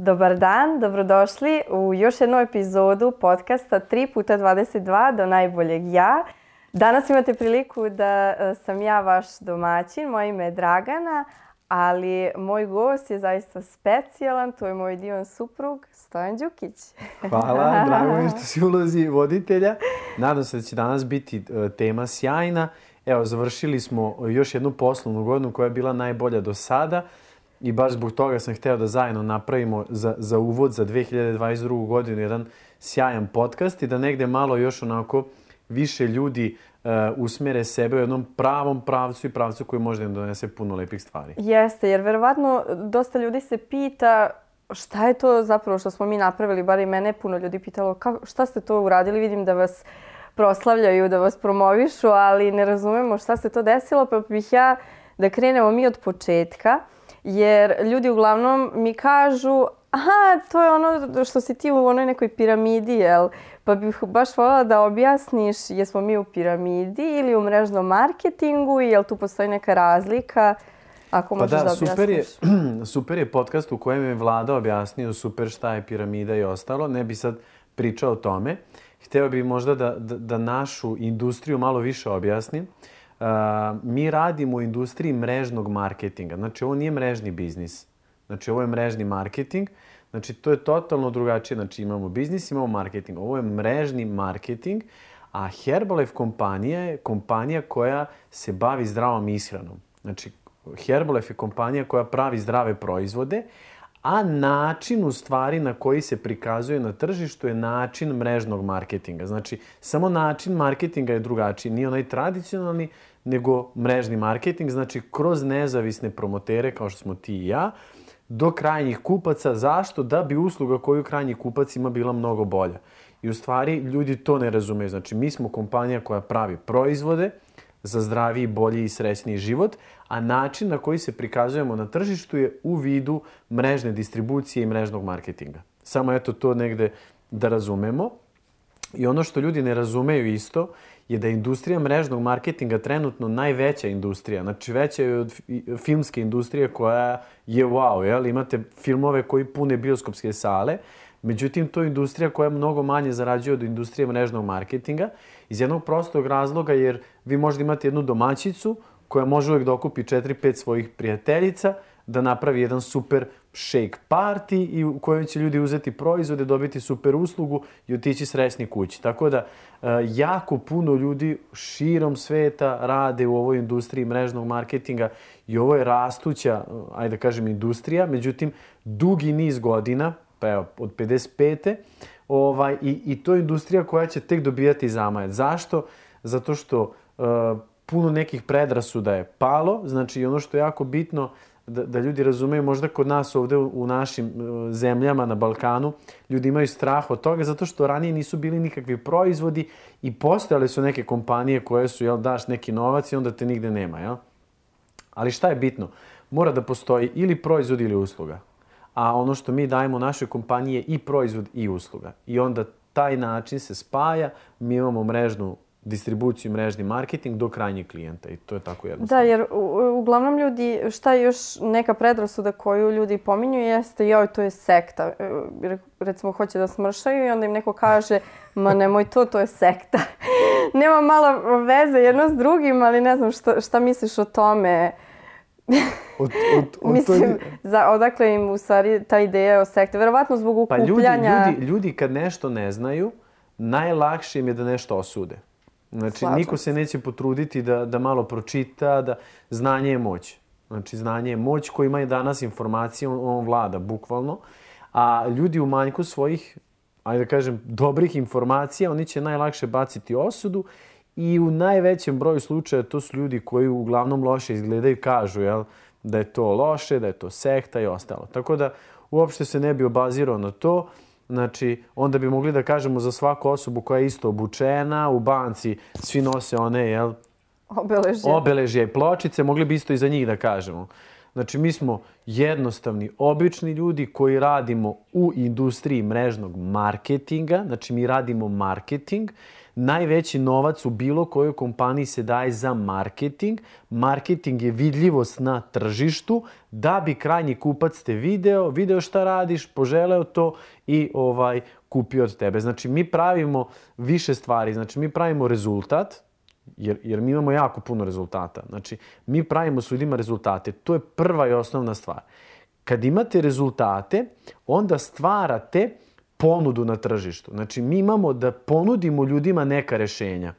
[0.00, 6.24] Dobar dan, dobrodošli u još jednu epizodu podcasta 3 puta 22 do najboljeg ja.
[6.72, 11.24] Danas imate priliku da e, sam ja vaš domaćin, moje ime je Dragana,
[11.68, 16.74] ali moj gost je zaista specijalan, to je moj divan suprug Stojan Đukić.
[17.28, 19.76] Hvala, drago mi što si ulozi voditelja.
[20.18, 22.68] Nadam se da će danas biti e, tema sjajna.
[23.06, 27.08] Evo, završili smo još jednu poslovnu godinu koja je bila najbolja do sada
[27.60, 31.86] i baš zbog toga sam hteo da zajedno napravimo za, za uvod za 2022.
[31.86, 32.46] godinu jedan
[32.78, 35.24] sjajan podcast i da negde malo još onako
[35.68, 40.14] više ljudi uh, usmere sebe u jednom pravom pravcu i pravcu koji može da im
[40.14, 41.34] donese puno lepih stvari.
[41.36, 44.30] Jeste, jer verovatno dosta ljudi se pita
[44.70, 48.26] šta je to zapravo što smo mi napravili, bar i mene puno ljudi pitalo kako,
[48.26, 49.84] šta ste to uradili, vidim da vas
[50.34, 54.76] proslavljaju, da vas promovišu, ali ne razumemo šta se to desilo, pa bih ja
[55.18, 56.80] da krenemo mi od početka.
[56.82, 56.97] Uh,
[57.28, 62.28] jer ljudi uglavnom mi kažu aha, to je ono što si ti u onoj nekoj
[62.28, 63.28] piramidi, jel?
[63.64, 68.88] Pa bih baš voljela da objasniš jesmo mi u piramidi ili u mrežnom marketingu i
[68.88, 70.54] jel tu postoji neka razlika?
[71.10, 72.24] Ako pa možeš da, da super je,
[72.92, 76.88] super je podcast u kojem je vlada objasnio super šta je piramida i ostalo.
[76.88, 77.38] Ne bi sad
[77.74, 78.56] pričao o tome.
[79.04, 82.62] Hteo bih možda da, da, da našu industriju malo više objasnim.
[82.62, 82.97] Uh,
[83.82, 86.36] mi radimo u industriji mrežnog marketinga.
[86.36, 87.86] Znači, ovo nije mrežni biznis.
[88.26, 89.68] Znači, ovo je mrežni marketing.
[90.10, 91.56] Znači, to je totalno drugačije.
[91.56, 93.18] Znači, imamo biznis, imamo marketing.
[93.18, 94.82] Ovo je mrežni marketing,
[95.32, 99.80] a Herbalife kompanija je kompanija koja se bavi zdravom ishranom.
[100.02, 100.30] Znači,
[100.86, 103.42] Herbalife je kompanija koja pravi zdrave proizvode,
[104.08, 109.26] a način u stvari na koji se prikazuje na tržištu je način mrežnog marketinga.
[109.26, 111.72] Znači, samo način marketinga je drugačiji.
[111.72, 112.88] Nije onaj tradicionalni,
[113.24, 117.70] nego mrežni marketing, znači kroz nezavisne promotere kao što smo ti i ja,
[118.28, 119.54] do krajnjih kupaca.
[119.54, 120.02] Zašto?
[120.02, 122.78] Da bi usluga koju krajnji kupac ima bila mnogo bolja.
[123.22, 124.88] I u stvari ljudi to ne razumeju.
[124.88, 127.30] Znači mi smo kompanija koja pravi proizvode
[127.88, 129.76] za zdraviji, bolji i srećniji život,
[130.08, 135.04] a način na koji se prikazujemo na tržištu je u vidu mrežne distribucije i mrežnog
[135.04, 135.62] marketinga.
[135.82, 136.90] Samo eto to negde
[137.30, 138.10] da razumemo.
[138.94, 140.68] I ono što ljudi ne razumeju isto
[141.08, 144.42] je da je industrija mrežnog marketinga trenutno najveća industrija.
[144.42, 145.34] Znači veća je od
[145.84, 148.26] filmske industrije koja je wow, jel?
[148.26, 150.78] Imate filmove koji pune bioskopske sale,
[151.22, 155.08] međutim to je industrija koja mnogo manje zarađuje od industrije mrežnog marketinga
[155.48, 158.76] iz jednog prostog razloga jer vi možda imate jednu domaćicu
[159.08, 161.74] koja može uvek da okupi 4-5 svojih prijateljica,
[162.06, 167.16] da napravi jedan super shake party i u kojem će ljudi uzeti proizvode, dobiti super
[167.16, 169.02] uslugu i otići sresni kući.
[169.02, 169.46] Tako da e,
[170.08, 175.08] jako puno ljudi širom sveta rade u ovoj industriji mrežnog marketinga
[175.46, 176.64] i ovo je rastuća,
[176.94, 178.06] ajde da kažem, industrija.
[178.06, 178.52] Međutim,
[178.84, 181.76] dugi niz godina, pa evo, od 55.
[182.28, 185.32] Ovaj, i, i to je industrija koja će tek dobijati zamajac.
[185.32, 185.86] Zašto?
[186.22, 186.92] Zato što
[187.86, 191.30] puno nekih predrasuda je palo, znači ono što je jako bitno,
[191.66, 195.92] da, da ljudi razumeju, možda kod nas ovde u, u našim uh, zemljama na Balkanu,
[196.28, 199.68] ljudi imaju strah od toga zato što ranije nisu bili nikakvi proizvodi
[200.02, 203.70] i postojale su neke kompanije koje su, jel, daš neki novac i onda te nigde
[203.70, 204.16] nema, jel?
[205.14, 205.88] Ali šta je bitno?
[206.30, 208.40] Mora da postoji ili proizvod ili usluga.
[208.94, 212.12] A ono što mi dajemo našoj kompaniji je i proizvod i usluga.
[212.26, 215.56] I onda taj način se spaja, mi imamo mrežnu
[215.88, 219.24] distribuciju, mrežni marketing do krajnjeg klijenta i to je tako jednostavno.
[219.24, 219.46] Da, jer
[219.94, 225.12] uglavnom ljudi, šta je još neka predrasuda koju ljudi pominju jeste joj, to je sekta.
[225.18, 228.20] E, recimo hoće da smršaju i onda im neko kaže
[228.54, 229.98] ma nemoj to, to je sekta.
[230.80, 234.92] Nema malo veze jedno s drugim, ali ne znam šta, šta misliš o tome.
[236.18, 237.38] Od, od, od Mislim, toj...
[237.62, 239.98] za, odakle im u stvari ta ideja o sekte?
[239.98, 241.42] Verovatno zbog ukupljanja...
[241.44, 243.12] Pa ljudi, ljudi, ljudi kad nešto ne znaju,
[243.58, 245.38] najlakše im je da nešto osude.
[245.92, 249.14] Znači, Slažem niko se neće potruditi da, da malo pročita, da
[249.50, 250.36] znanje je moć.
[250.68, 254.38] Znači, znanje je moć koji ima i danas informacije, on, on vlada, bukvalno.
[254.92, 256.58] A ljudi u manjku svojih,
[257.04, 260.64] ajde da kažem, dobrih informacija, oni će najlakše baciti osudu
[261.16, 265.64] i u najvećem broju slučaja to su ljudi koji uglavnom loše izgledaju i kažu jel,
[266.02, 268.26] da je to loše, da je to sekta i ostalo.
[268.32, 268.72] Tako da
[269.10, 270.88] uopšte se ne bi obazirao na to.
[271.28, 275.76] Znači, onda bi mogli da kažemo za svaku osobu koja je isto obučena, u banci
[275.94, 277.12] svi nose one, jel?
[277.68, 278.32] Obeležje.
[278.32, 280.86] Obeležje i pločice, mogli bi isto i za njih da kažemo.
[281.32, 288.48] Znači, mi smo jednostavni, obični ljudi koji radimo u industriji mrežnog marketinga, znači mi radimo
[288.48, 289.30] marketing,
[289.78, 293.60] najveći novac u bilo kojoj kompaniji se daje za marketing.
[293.90, 300.24] Marketing je vidljivost na tržištu da bi krajnji kupac te video, video šta radiš, poželeo
[300.24, 300.54] to
[300.86, 302.60] i ovaj kupio od tebe.
[302.60, 306.14] Znači mi pravimo više stvari, znači mi pravimo rezultat,
[306.76, 308.62] jer, jer mi imamo jako puno rezultata.
[308.68, 308.96] Znači
[309.26, 310.72] mi pravimo s ljudima rezultate.
[310.72, 312.20] To je prva i osnovna stvar.
[312.84, 314.24] Kad imate rezultate,
[314.66, 315.96] onda stvarate
[316.38, 317.50] ponudu na tržištu.
[317.54, 320.54] Znači, mi imamo da ponudimo ljudima neka rešenja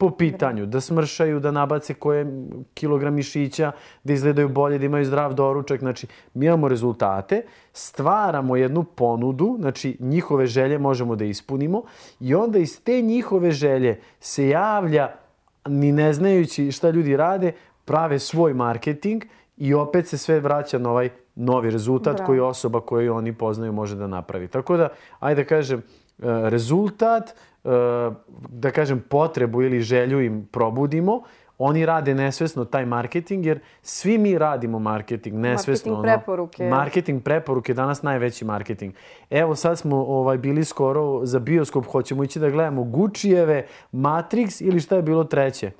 [0.00, 2.26] po pitanju da smršaju, da nabace koje
[2.74, 3.72] kilogram mišića,
[4.04, 5.80] da izgledaju bolje, da imaju zdrav doručak.
[5.80, 7.42] Znači, mi imamo rezultate,
[7.72, 11.82] stvaramo jednu ponudu, znači njihove želje možemo da ispunimo
[12.20, 15.10] i onda iz te njihove želje se javlja,
[15.68, 17.52] ni ne znajući šta ljudi rade,
[17.84, 19.24] prave svoj marketing
[19.56, 21.08] i opet se sve vraća na ovaj
[21.40, 22.26] novi rezultat Bravo.
[22.26, 24.48] koji osoba koju oni poznaju može da napravi.
[24.48, 24.88] Tako da,
[25.20, 25.82] ajde da kažem, e,
[26.50, 27.30] rezultat,
[27.64, 27.68] e,
[28.48, 31.22] da kažem potrebu ili želju im probudimo,
[31.62, 35.92] oni rade nesvesno taj marketing, jer svi mi radimo marketing nesvesno.
[35.92, 36.62] Marketing preporuke.
[36.62, 38.94] Ono, marketing preporuke, danas najveći marketing.
[39.30, 44.80] Evo sad smo ovaj, bili skoro za bioskop, hoćemo ići da gledamo Guccieve, Matrix ili
[44.80, 45.70] šta je bilo treće?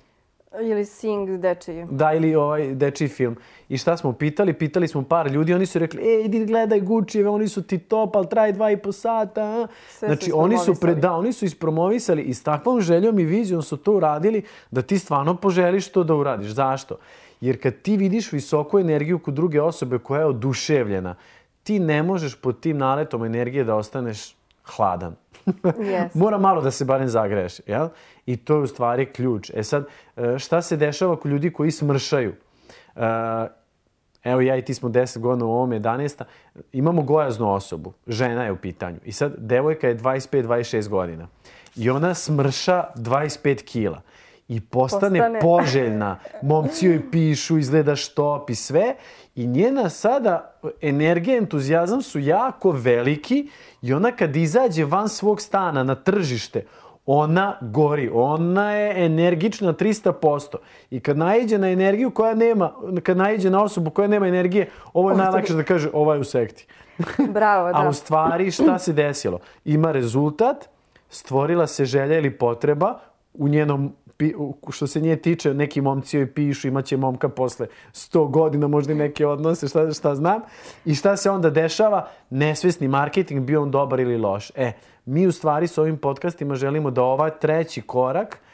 [0.58, 1.87] Ili Sing dečiji.
[1.91, 3.37] Da, ili ovaj dečiji film.
[3.69, 4.52] I šta smo pitali?
[4.52, 8.17] Pitali smo par ljudi, oni su rekli, ej, idi gledaj Gucci, oni su ti top,
[8.17, 9.69] ali traje dva i po sata.
[9.88, 13.62] Sve znači, oni su, pre, da, oni su ispromovisali i s takvom željom i vizijom
[13.62, 16.50] su to uradili da ti stvarno poželiš to da uradiš.
[16.50, 16.96] Zašto?
[17.41, 21.14] Jer kad ti vidiš visoku energiju kod druge osobe koja je oduševljena,
[21.62, 25.14] ti ne možeš pod tim naletom energije da ostaneš hladan.
[25.46, 26.08] yes.
[26.14, 27.88] Mora malo da se barem zagreš, jel?
[28.32, 29.50] I to je u stvari ključ.
[29.55, 29.87] E sad,
[30.17, 32.32] e, šta se dešava kod ljudi koji smršaju?
[32.97, 33.00] E,
[34.25, 36.25] evo ja i ti smo 10 godina u ovom 11.
[36.73, 37.93] Imamo gojaznu osobu.
[38.06, 38.99] Žena je u pitanju.
[39.05, 41.29] I sad, devojka je 25-26 godina.
[41.77, 44.03] I ona smrša 25 kila
[44.50, 45.41] i postane, postane.
[45.47, 46.19] poželjna.
[46.43, 48.94] Momci joj pišu, izgleda štop i sve.
[49.35, 53.49] I njena sada energija, entuzijazam su jako veliki
[53.82, 56.65] i ona kad izađe van svog stana na tržište,
[57.12, 60.56] ona gori, ona je energična 300%.
[60.90, 62.72] I kad najđe na energiju koja nema,
[63.02, 66.24] kad najđe na osobu koja nema energije, ovo je najlakše da kaže, ova je u
[66.24, 66.66] sekti.
[67.38, 67.78] Bravo, da.
[67.78, 69.38] A u stvari šta se desilo?
[69.64, 70.68] Ima rezultat,
[71.08, 72.98] stvorila se želja ili potreba
[73.34, 73.92] u njenom
[74.70, 78.96] što se nje tiče, neki momci joj pišu, imaće momka posle 100 godina, možda i
[78.96, 80.40] neke odnose, šta, šta znam.
[80.84, 82.08] I šta se onda dešava?
[82.31, 84.50] Nesvesni marketing, bio on dobar ili loš.
[84.55, 84.72] E,
[85.05, 88.38] mi u stvari s ovim podcastima želimo da ovaj treći korak–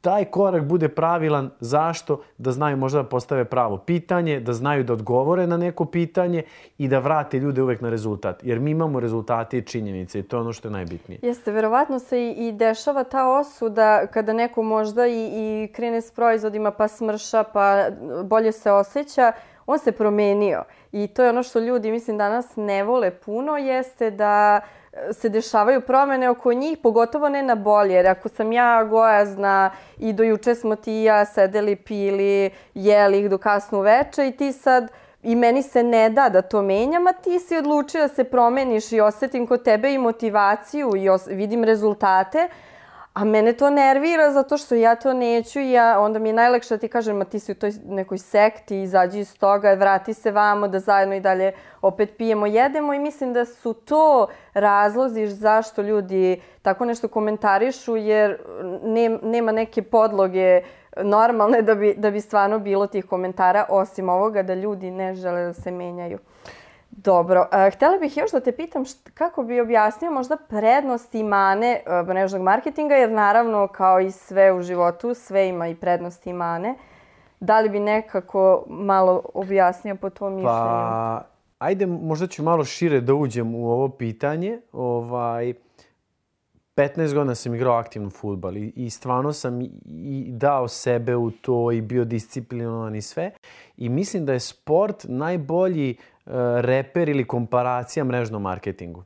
[0.00, 1.50] taj korak bude pravilan.
[1.60, 2.22] Zašto?
[2.38, 6.42] Da znaju možda da postave pravo pitanje, da znaju da odgovore na neko pitanje
[6.78, 8.44] i da vrate ljude uvek na rezultat.
[8.44, 11.18] Jer mi imamo rezultate i činjenice i to je ono što je najbitnije.
[11.22, 16.10] Jeste, verovatno se i, i dešava ta osuda kada neko možda i, i krene s
[16.10, 17.84] proizvodima pa smrša pa
[18.24, 19.32] bolje se osjeća,
[19.66, 20.64] on se promenio.
[20.92, 24.79] I to je ono što ljudi, mislim, danas ne vole puno, jeste da uh,
[25.12, 27.94] se dešavaju promene oko njih, pogotovo ne na bolje.
[27.94, 33.18] Jer ako sam ja gojazna i do juče smo ti i ja sedeli, pili, jeli
[33.18, 34.90] ih do kasnu veče i ti sad
[35.22, 38.92] i meni se ne da da to menjam, a ti si odlučio da se promeniš
[38.92, 42.48] i osetim kod tebe i motivaciju i vidim rezultate,
[43.20, 46.74] A mene to nervira zato što ja to neću i ja, onda mi je najlakše
[46.74, 50.30] da ti kažem, ma ti si u toj nekoj sekti, izađi iz toga, vrati se
[50.30, 51.52] vamo da zajedno i dalje
[51.82, 58.38] opet pijemo, jedemo i mislim da su to razlozi zašto ljudi tako nešto komentarišu jer
[59.22, 60.62] nema neke podloge
[61.02, 65.42] normalne da bi, da bi stvarno bilo tih komentara osim ovoga da ljudi ne žele
[65.42, 66.18] da se menjaju.
[66.90, 71.24] Dobro, uh, htjela bih još da te pitam št, kako bi objasnio možda prednosti i
[71.24, 76.30] mane uh, mrežnog marketinga, jer naravno kao i sve u životu, sve ima i prednosti
[76.30, 76.74] i mane.
[77.40, 80.54] Da li bi nekako malo objasnio po tvojom mišljenju?
[80.54, 81.22] Pa,
[81.58, 84.60] ajde, možda ću malo šire da uđem u ovo pitanje.
[84.72, 85.54] Ovaj,
[86.76, 91.72] 15 godina sam igrao aktivno futbal i, i stvarno sam i dao sebe u to
[91.72, 93.30] i bio disciplinovan i sve.
[93.76, 96.04] I mislim da je sport najbolji uh,
[96.60, 99.04] reper ili komparacija mrežnom marketingu.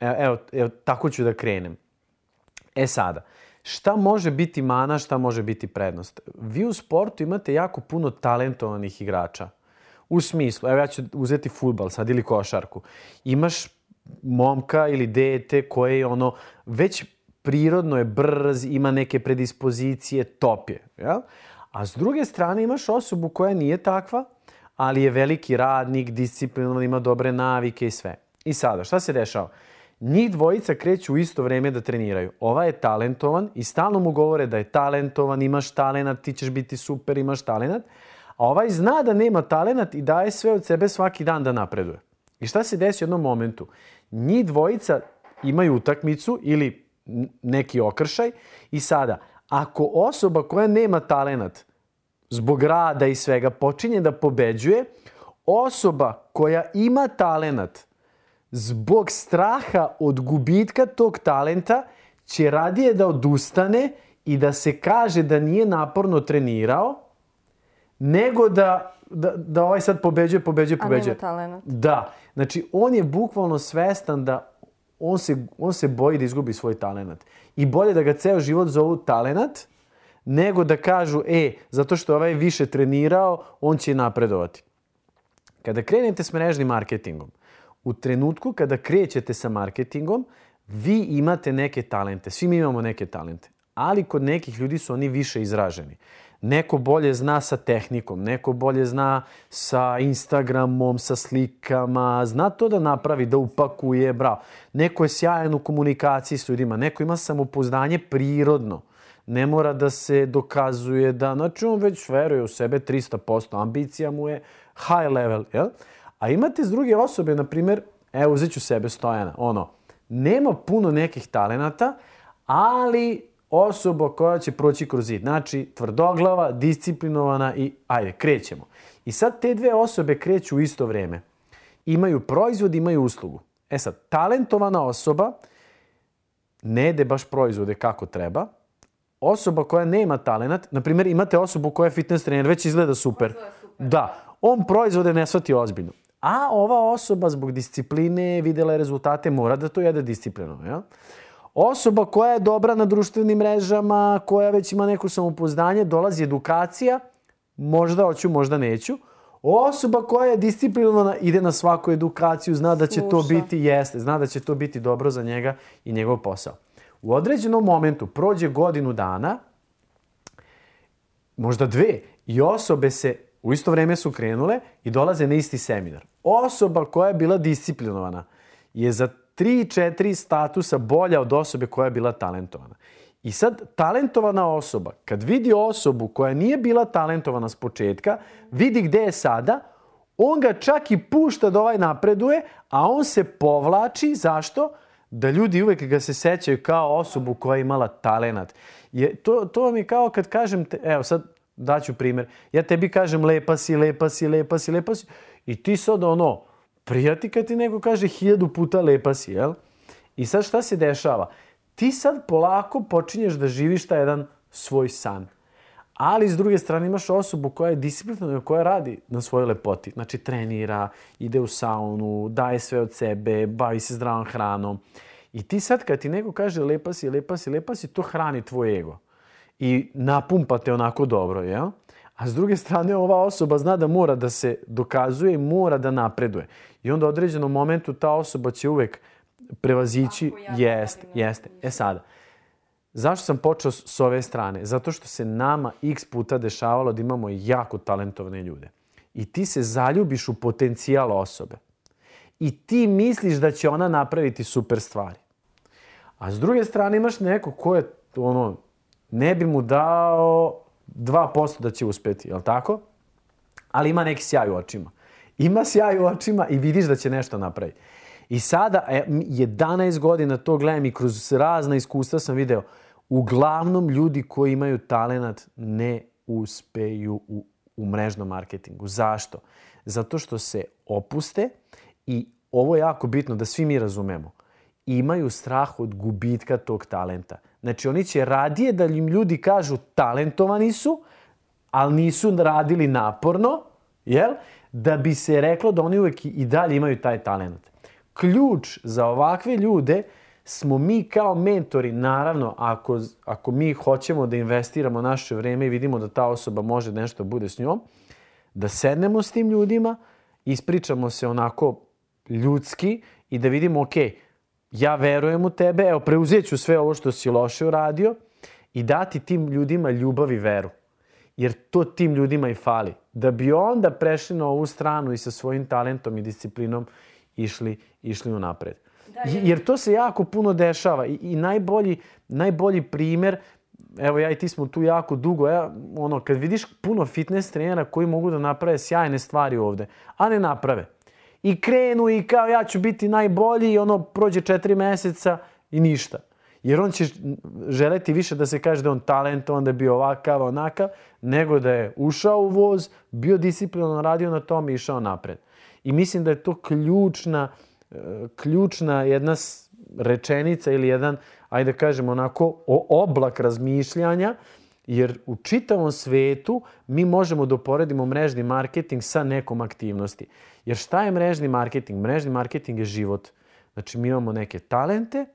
[0.00, 1.76] Evo, evo, evo, tako ću da krenem.
[2.74, 3.24] E sada,
[3.62, 6.20] šta može biti mana, šta može biti prednost?
[6.34, 9.48] Vi u sportu imate jako puno talentovanih igrača.
[10.08, 12.82] U smislu, evo ja ću uzeti futbal sad ili košarku.
[13.24, 13.66] Imaš
[14.22, 16.34] momka ili dete koje je ono
[16.66, 17.04] već
[17.42, 20.82] prirodno je brz, ima neke predispozicije, top je.
[20.96, 21.20] Jel?
[21.70, 24.24] A s druge strane imaš osobu koja nije takva,
[24.80, 28.14] ali je veliki radnik, disciplinovan, ima dobre navike i sve.
[28.44, 29.48] I sada, šta se dešava?
[30.00, 32.32] Njih dvojica kreću u isto vreme da treniraju.
[32.40, 36.76] Ova je talentovan i stalno mu govore da je talentovan, imaš talenat, ti ćeš biti
[36.76, 37.82] super, imaš talenat.
[38.36, 42.00] A ovaj zna da nema talenat i daje sve od sebe svaki dan da napreduje.
[42.40, 43.68] I šta se desi u jednom momentu?
[44.10, 45.00] Njih dvojica
[45.42, 46.86] imaju utakmicu ili
[47.42, 48.30] neki okršaj
[48.70, 49.18] i sada,
[49.48, 51.69] ako osoba koja nema talenat
[52.30, 54.84] zbog rada i svega počinje da pobeđuje,
[55.46, 57.78] osoba koja ima talenat
[58.50, 61.82] zbog straha od gubitka tog talenta
[62.24, 63.92] će radije da odustane
[64.24, 66.94] i da se kaže da nije naporno trenirao,
[67.98, 71.16] nego da, da, da ovaj sad pobeđuje, pobeđuje, pobeđuje.
[71.22, 71.64] A nema talent.
[71.66, 72.12] Da.
[72.34, 74.50] Znači, on je bukvalno svestan da
[75.00, 77.24] on se, on se boji da izgubi svoj talent.
[77.56, 79.58] I bolje da ga ceo život zovu talent,
[80.24, 84.62] nego da kažu, e, zato što ovaj više trenirao, on će napredovati.
[85.62, 87.30] Kada krenete s mrežnim marketingom,
[87.84, 90.26] u trenutku kada krećete sa marketingom,
[90.68, 95.08] vi imate neke talente, svi mi imamo neke talente, ali kod nekih ljudi su oni
[95.08, 95.96] više izraženi.
[96.42, 102.78] Neko bolje zna sa tehnikom, neko bolje zna sa Instagramom, sa slikama, zna to da
[102.78, 104.40] napravi, da upakuje, bravo.
[104.72, 108.80] Neko je sjajan u komunikaciji s ljudima, neko ima samopouzdanje prirodno.
[109.30, 114.28] Ne mora da se dokazuje da, znači on već veruje u sebe 300%, ambicija mu
[114.28, 114.42] je
[114.76, 115.68] high level, jel?
[116.18, 117.82] A imate s druge osobe, na primjer,
[118.12, 119.70] evo uzet ću sebe Stojana, ono,
[120.08, 121.96] nema puno nekih talenata,
[122.46, 125.20] ali osoba koja će proći kroz zid.
[125.20, 128.66] Znači, tvrdoglava, disciplinovana i ajde, krećemo.
[129.04, 131.22] I sad te dve osobe kreću u isto vreme.
[131.86, 133.40] Imaju proizvod, imaju uslugu.
[133.70, 135.32] E sad, talentovana osoba
[136.62, 138.59] ne jede baš proizvode kako treba.
[139.20, 143.32] Osoba koja nema talenat, na primjer imate osobu koja je fitness trener, već izgleda super.
[143.32, 143.88] super.
[143.88, 145.92] Da, on proizvode ne shvati ozbiljno.
[146.20, 150.70] A ova osoba zbog discipline videla je rezultate, mora da to jede disciplinovano.
[150.70, 150.82] Ja?
[151.54, 157.00] Osoba koja je dobra na društvenim mrežama, koja već ima neko samopouzdanje, dolazi edukacija,
[157.56, 158.98] možda hoću, možda neću.
[159.42, 163.10] Osoba koja je disciplinovana ide na svaku edukaciju, zna da će Sluša.
[163.10, 166.54] to biti, jeste, zna da će to biti dobro za njega i njegov posao.
[167.02, 169.38] U određenom momentu prođe godinu dana,
[171.36, 176.06] možda dve, i osobe se u isto vreme su krenule i dolaze na isti seminar.
[176.22, 178.24] Osoba koja je bila disciplinovana
[178.74, 182.74] je za 3-4 statusa bolja od osobe koja je bila talentovana.
[183.22, 188.18] I sad, talentovana osoba, kad vidi osobu koja nije bila talentovana s početka,
[188.50, 189.60] vidi gde je sada,
[190.16, 194.14] on ga čak i pušta da ovaj napreduje, a on se povlači.
[194.14, 194.72] Zašto?
[195.10, 198.54] Da ljudi uvek ga se sećaju kao osobu koja je imala talenat.
[198.92, 201.22] Je, to, to vam je kao kad kažem, te, evo sad
[201.56, 205.06] daću primer, ja tebi kažem lepa si, lepa si, lepa si, lepa si,
[205.46, 206.42] i ti sad ono,
[206.84, 209.54] prijati kad ti neko kaže hiljadu puta lepa si, jel?
[210.16, 211.30] I sad šta se dešava?
[211.74, 215.28] Ti sad polako počinješ da živiš taj jedan svoj san.
[216.00, 219.90] Ali s druge strane imaš osobu koja je disciplinovana, koja radi na svojoj lepoti.
[219.90, 220.88] Znači trenira,
[221.18, 224.78] ide u saunu, daje sve od sebe, bavi se zdravom hranom.
[225.32, 228.42] I ti sad kad ti neko kaže lepa si, lepa si, lepa si, to hrani
[228.42, 228.98] tvoj ego.
[229.58, 231.70] I napumpa te onako dobro, jel?
[232.16, 235.90] A s druge strane, ova osoba zna da mora da se dokazuje i mora da
[235.90, 236.46] napreduje.
[236.82, 239.00] I onda u određenom momentu ta osoba će uvek
[239.60, 240.32] prevazići.
[240.58, 241.50] Ja jeste, jeste.
[241.62, 242.04] E sada,
[242.92, 244.64] zašto sam počeo s ove strane?
[244.64, 248.68] Zato što se nama x puta dešavalo da imamo jako talentovane ljude.
[249.14, 251.56] I ti se zaljubiš u potencijal osobe.
[252.40, 255.18] I ti misliš da će ona napraviti super stvari.
[256.18, 258.56] A s druge strane imaš neko ko je, ono,
[259.10, 260.60] ne bi mu dao
[260.98, 262.80] 2% da će uspeti, je li tako?
[263.70, 264.90] Ali ima neki sjaj u očima.
[265.38, 267.78] Ima sjaj u očima i vidiš da će nešto napraviti.
[268.30, 272.62] I sada, 11 godina to gledam i kroz razna iskustva sam video,
[273.08, 277.44] uglavnom ljudi koji imaju talenat ne uspeju u,
[277.76, 278.88] u mrežnom marketingu.
[278.88, 279.38] Zašto?
[279.84, 281.48] Zato što se opuste
[282.06, 284.30] i ovo je jako bitno da svi mi razumemo.
[284.86, 287.36] Imaju strah od gubitka tog talenta.
[287.60, 291.02] Znači, oni će radije da im ljudi kažu talentovani su,
[291.70, 293.62] ali nisu radili naporno,
[294.04, 294.34] jel?
[294.72, 297.69] Da bi se reklo da oni uvek i dalje imaju taj talent.
[298.12, 300.02] Ključ za ovakve ljude
[300.44, 305.98] smo mi kao mentori, naravno, ako, ako mi hoćemo da investiramo naše vreme i vidimo
[305.98, 307.80] da ta osoba može nešto bude s njom,
[308.54, 309.96] da sednemo s tim ljudima,
[310.44, 311.80] ispričamo se onako
[312.28, 313.94] ljudski i da vidimo, ok,
[314.70, 318.14] ja verujem u tebe, evo, preuzet ću sve ovo što si loše uradio
[318.72, 320.70] i dati tim ljudima ljubav i veru.
[321.36, 322.94] Jer to tim ljudima i fali.
[323.12, 326.86] Da bi onda prešli na ovu stranu i sa svojim talentom i disciplinom
[327.42, 328.76] išli, išli u napred.
[329.08, 331.96] Da, jer to se jako puno dešava i, i najbolji,
[332.28, 333.36] najbolji primer
[333.98, 337.84] evo ja i ti smo tu jako dugo, ja, ono, kad vidiš puno fitness trenera
[337.84, 340.86] koji mogu da naprave sjajne stvari ovde, a ne naprave.
[341.42, 345.38] I krenu i kao ja ću biti najbolji i ono prođe četiri meseca
[345.70, 346.18] i ništa.
[346.62, 347.04] Jer on će
[347.68, 350.88] želeti više da se kaže da je on talentovan, da je bio ovakav, onakav,
[351.20, 355.38] nego da je ušao u voz, bio disciplinovan, radio na tom i išao napred.
[355.84, 357.48] I mislim da je to ključna,
[357.90, 357.96] e,
[358.36, 359.34] ključna jedna
[359.98, 361.16] rečenica ili jedan,
[361.48, 364.34] ajde da kažem onako, oblak razmišljanja,
[364.86, 370.26] jer u čitavom svetu mi možemo da uporedimo mrežni marketing sa nekom aktivnosti.
[370.64, 372.00] Jer šta je mrežni marketing?
[372.00, 373.28] Mrežni marketing je život.
[373.72, 375.26] Znači mi imamo neke talente,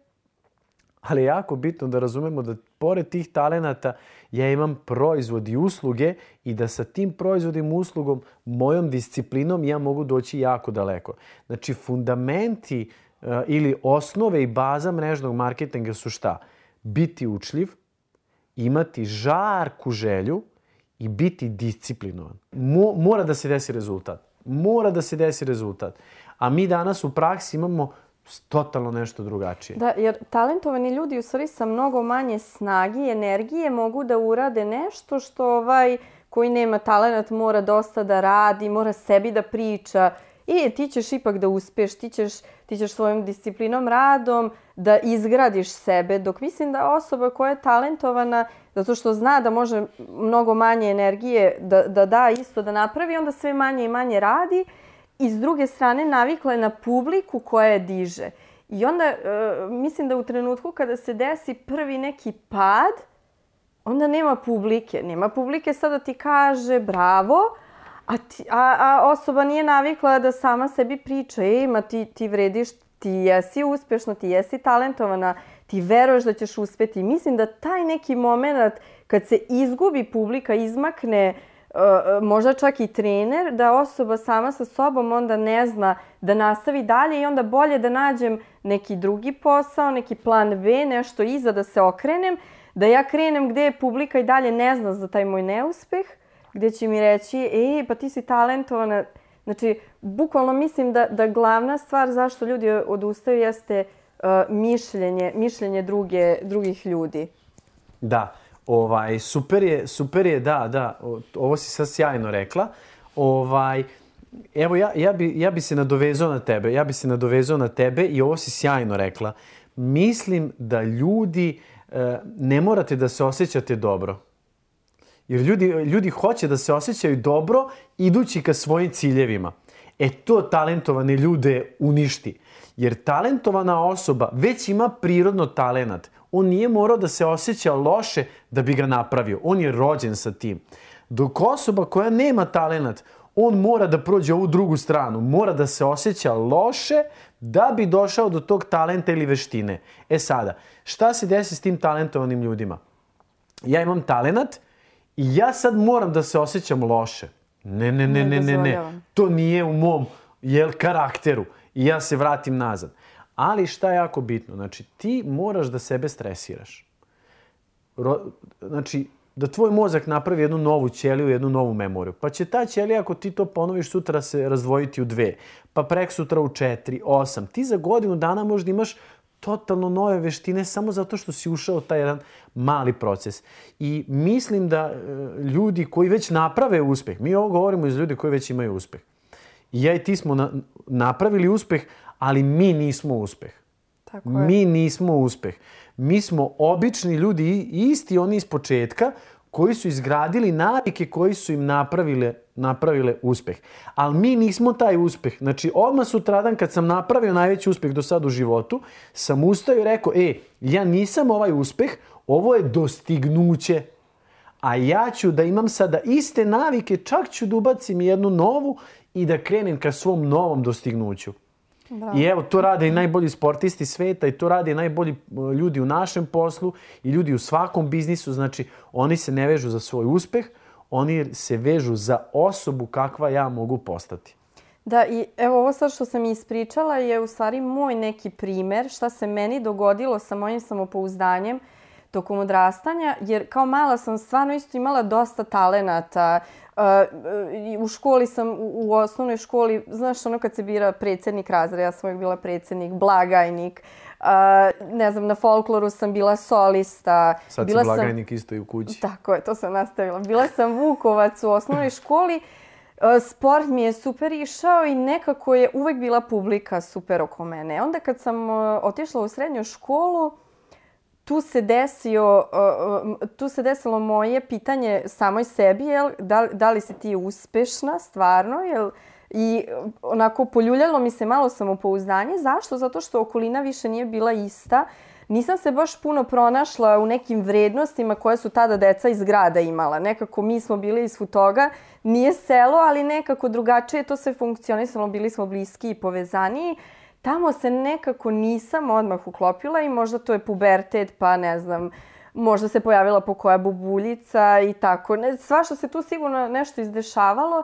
[1.01, 3.93] ali je jako bitno da razumemo da pored tih talenata
[4.31, 6.13] ja imam proizvod i usluge
[6.43, 11.13] i da sa tim proizvodom i uslugom, mojom disciplinom ja mogu doći jako daleko.
[11.47, 12.89] Znači fundamenti
[13.21, 16.37] uh, ili osnove i baza mrežnog marketinga su šta?
[16.83, 17.71] Biti učljiv,
[18.55, 20.43] imati žarku želju
[20.99, 22.37] i biti disciplinovan.
[22.51, 24.21] Mo, mora da se desi rezultat.
[24.45, 25.99] Mora da se desi rezultat.
[26.37, 27.91] A mi danas u praksi imamo
[28.49, 29.77] totalno nešto drugačije.
[29.77, 34.65] Da, jer talentovani ljudi u stvari sa mnogo manje snagi i energije mogu da urade
[34.65, 35.97] nešto što ovaj
[36.29, 40.11] koji nema talent mora dosta da radi, mora sebi da priča.
[40.47, 42.33] I ti ćeš ipak da uspeš, ti ćeš,
[42.65, 46.19] ti ćeš svojom disciplinom, radom da izgradiš sebe.
[46.19, 51.57] Dok mislim da osoba koja je talentovana, zato što zna da može mnogo manje energije
[51.59, 54.65] da, da da isto da napravi, onda sve manje i manje radi
[55.19, 58.31] i s druge strane navikla je na publiku koja je diže.
[58.69, 59.17] I onda e,
[59.69, 62.93] mislim da u trenutku kada se desi prvi neki pad,
[63.85, 65.03] onda nema publike.
[65.03, 67.39] Nema publike sada ti kaže bravo,
[68.05, 72.27] a, ti, a, a osoba nije navikla da sama sebi priča, ej, ma ti, ti
[72.27, 72.69] vrediš,
[72.99, 75.35] ti jesi uspešna, ti jesi talentovana,
[75.67, 77.03] ti veruješ da ćeš uspeti.
[77.03, 78.73] Mislim da taj neki moment
[79.07, 81.54] kad se izgubi publika, izmakne Uh,
[82.21, 87.21] možda čak i trener, da osoba sama sa sobom onda ne zna da nastavi dalje
[87.21, 91.81] i onda bolje da nađem neki drugi posao, neki plan B, nešto iza da se
[91.81, 92.37] okrenem,
[92.75, 96.05] da ja krenem gde je publika i dalje ne zna za taj moj neuspeh,
[96.53, 99.03] gde će mi reći, ej, pa ti si talentovana.
[99.43, 106.37] Znači, bukvalno mislim da, da glavna stvar zašto ljudi odustaju jeste uh, mišljenje, mišljenje druge,
[106.41, 107.27] drugih ljudi.
[108.01, 108.35] Da.
[108.67, 110.99] Ovaj, super je, super je, da, da,
[111.35, 112.67] ovo si sad sjajno rekla.
[113.15, 113.83] Ovaj,
[114.55, 117.67] evo, ja, ja, bi, ja bi se nadovezao na tebe, ja bi se nadovezao na
[117.67, 119.33] tebe i ovo si sjajno rekla.
[119.75, 121.59] Mislim da ljudi,
[121.91, 124.19] e, ne morate da se osjećate dobro.
[125.27, 129.51] Jer ljudi, ljudi hoće da se osjećaju dobro idući ka svojim ciljevima.
[129.99, 132.39] E to talentovane ljude uništi.
[132.77, 138.61] Jer talentovana osoba već ima prirodno talenat on nije morao da se osjeća loše da
[138.61, 139.39] bi ga napravio.
[139.43, 140.59] On je rođen sa tim.
[141.09, 143.03] Dok osoba koja nema talenat,
[143.35, 145.21] on mora da prođe ovu drugu stranu.
[145.21, 147.03] Mora da se osjeća loše
[147.39, 149.81] da bi došao do tog talenta ili veštine.
[150.09, 152.77] E sada, šta se desi s tim talentovanim ljudima?
[153.63, 154.59] Ja imam talenat
[155.17, 157.27] i ja sad moram da se osjećam loše.
[157.63, 159.01] Ne, ne, ne, ne, ne, ne.
[159.13, 160.05] To nije u mom
[160.41, 161.45] jel, karakteru.
[161.73, 162.93] I ja se vratim nazad.
[163.35, 164.55] Ali šta je jako bitno?
[164.55, 166.85] Znači, ti moraš da sebe stresiraš.
[167.97, 168.19] Ro,
[168.61, 172.13] znači, da tvoj mozak napravi jednu novu ćeliju, jednu novu memoriju.
[172.13, 175.35] Pa će ta ćelija, ako ti to ponoviš sutra, se razdvojiti u dve.
[175.73, 177.47] Pa prek sutra u četiri, osam.
[177.47, 178.95] Ti za godinu dana možda imaš
[179.39, 182.19] totalno nove veštine samo zato što si ušao taj jedan
[182.55, 183.43] mali proces.
[183.79, 184.97] I mislim da e,
[185.43, 189.01] ljudi koji već naprave uspeh, mi ovo govorimo iz ljudi koji već imaju uspeh.
[189.71, 190.51] I ja i ti smo na,
[190.87, 191.83] napravili uspeh,
[192.25, 193.51] ali mi nismo uspeh.
[194.03, 194.45] Tako je.
[194.45, 195.55] Mi nismo uspeh.
[195.97, 199.11] Mi smo obični ljudi, isti oni iz početka,
[199.51, 203.57] koji su izgradili navike koji su im napravile, napravile uspeh.
[203.95, 205.37] Ali mi nismo taj uspeh.
[205.37, 208.81] Znači, odmah sutradan kad sam napravio najveći uspeh do sad u životu,
[209.13, 211.91] sam ustao i rekao, e, ja nisam ovaj uspeh,
[212.27, 213.81] ovo je dostignuće.
[214.61, 218.77] A ja ću da imam sada iste navike, čak ću da ubacim jednu novu
[219.13, 221.33] i da krenem ka svom novom dostignuću.
[221.95, 222.17] Bravo.
[222.17, 225.79] I evo, to rade i najbolji sportisti sveta i to rade i najbolji e, ljudi
[225.79, 228.33] u našem poslu i ljudi u svakom biznisu.
[228.33, 230.45] Znači, oni se ne vežu za svoj uspeh,
[230.89, 234.35] oni se vežu za osobu kakva ja mogu postati.
[234.85, 239.09] Da, i evo ovo sad što sam ispričala je u stvari moj neki primer šta
[239.09, 241.59] se meni dogodilo sa mojim samopouzdanjem
[242.11, 246.39] tokom odrastanja, jer kao mala sam stvarno isto imala dosta talenata,
[247.79, 252.07] u školi sam, u, osnovnoj školi, znaš ono kad se bira predsednik razreda, ja sam
[252.07, 253.83] uvijek bila predsednik, blagajnik,
[254.19, 254.25] uh,
[254.93, 257.33] ne znam, na folkloru sam bila solista.
[257.47, 259.01] Sad bila si blagajnik sam, isto i u kući.
[259.01, 260.19] Tako je, to sam nastavila.
[260.19, 265.69] Bila sam Vukovac u osnovnoj školi, uh, sport mi je super išao i nekako je
[265.73, 267.81] uvek bila publika super oko mene.
[267.81, 270.31] Onda kad sam uh, otišla u srednju školu,
[271.25, 272.43] tu se desio,
[273.35, 278.59] tu se desilo moje pitanje samoj sebi, jel, da, da li si ti uspešna stvarno,
[278.61, 278.91] jel,
[279.29, 279.65] I
[280.01, 282.37] onako poljuljalo mi se malo samopouzdanje.
[282.37, 282.77] Zašto?
[282.77, 284.85] Zato što okolina više nije bila ista.
[285.27, 289.99] Nisam se baš puno pronašla u nekim vrednostima koje su tada deca iz grada imala.
[289.99, 291.69] Nekako mi smo bili iz Futoga,
[292.03, 296.75] nije selo, ali nekako drugačije to sve funkcionisalo, bili smo bliski i povezaniji.
[297.25, 301.89] Tamo se nekako nisam odmah uklopila i možda to je pubertet, pa ne znam,
[302.33, 305.15] možda se pojavila po koja bubuljica i tako.
[305.15, 307.63] Ne, svašta se tu sigurno nešto izdešavalo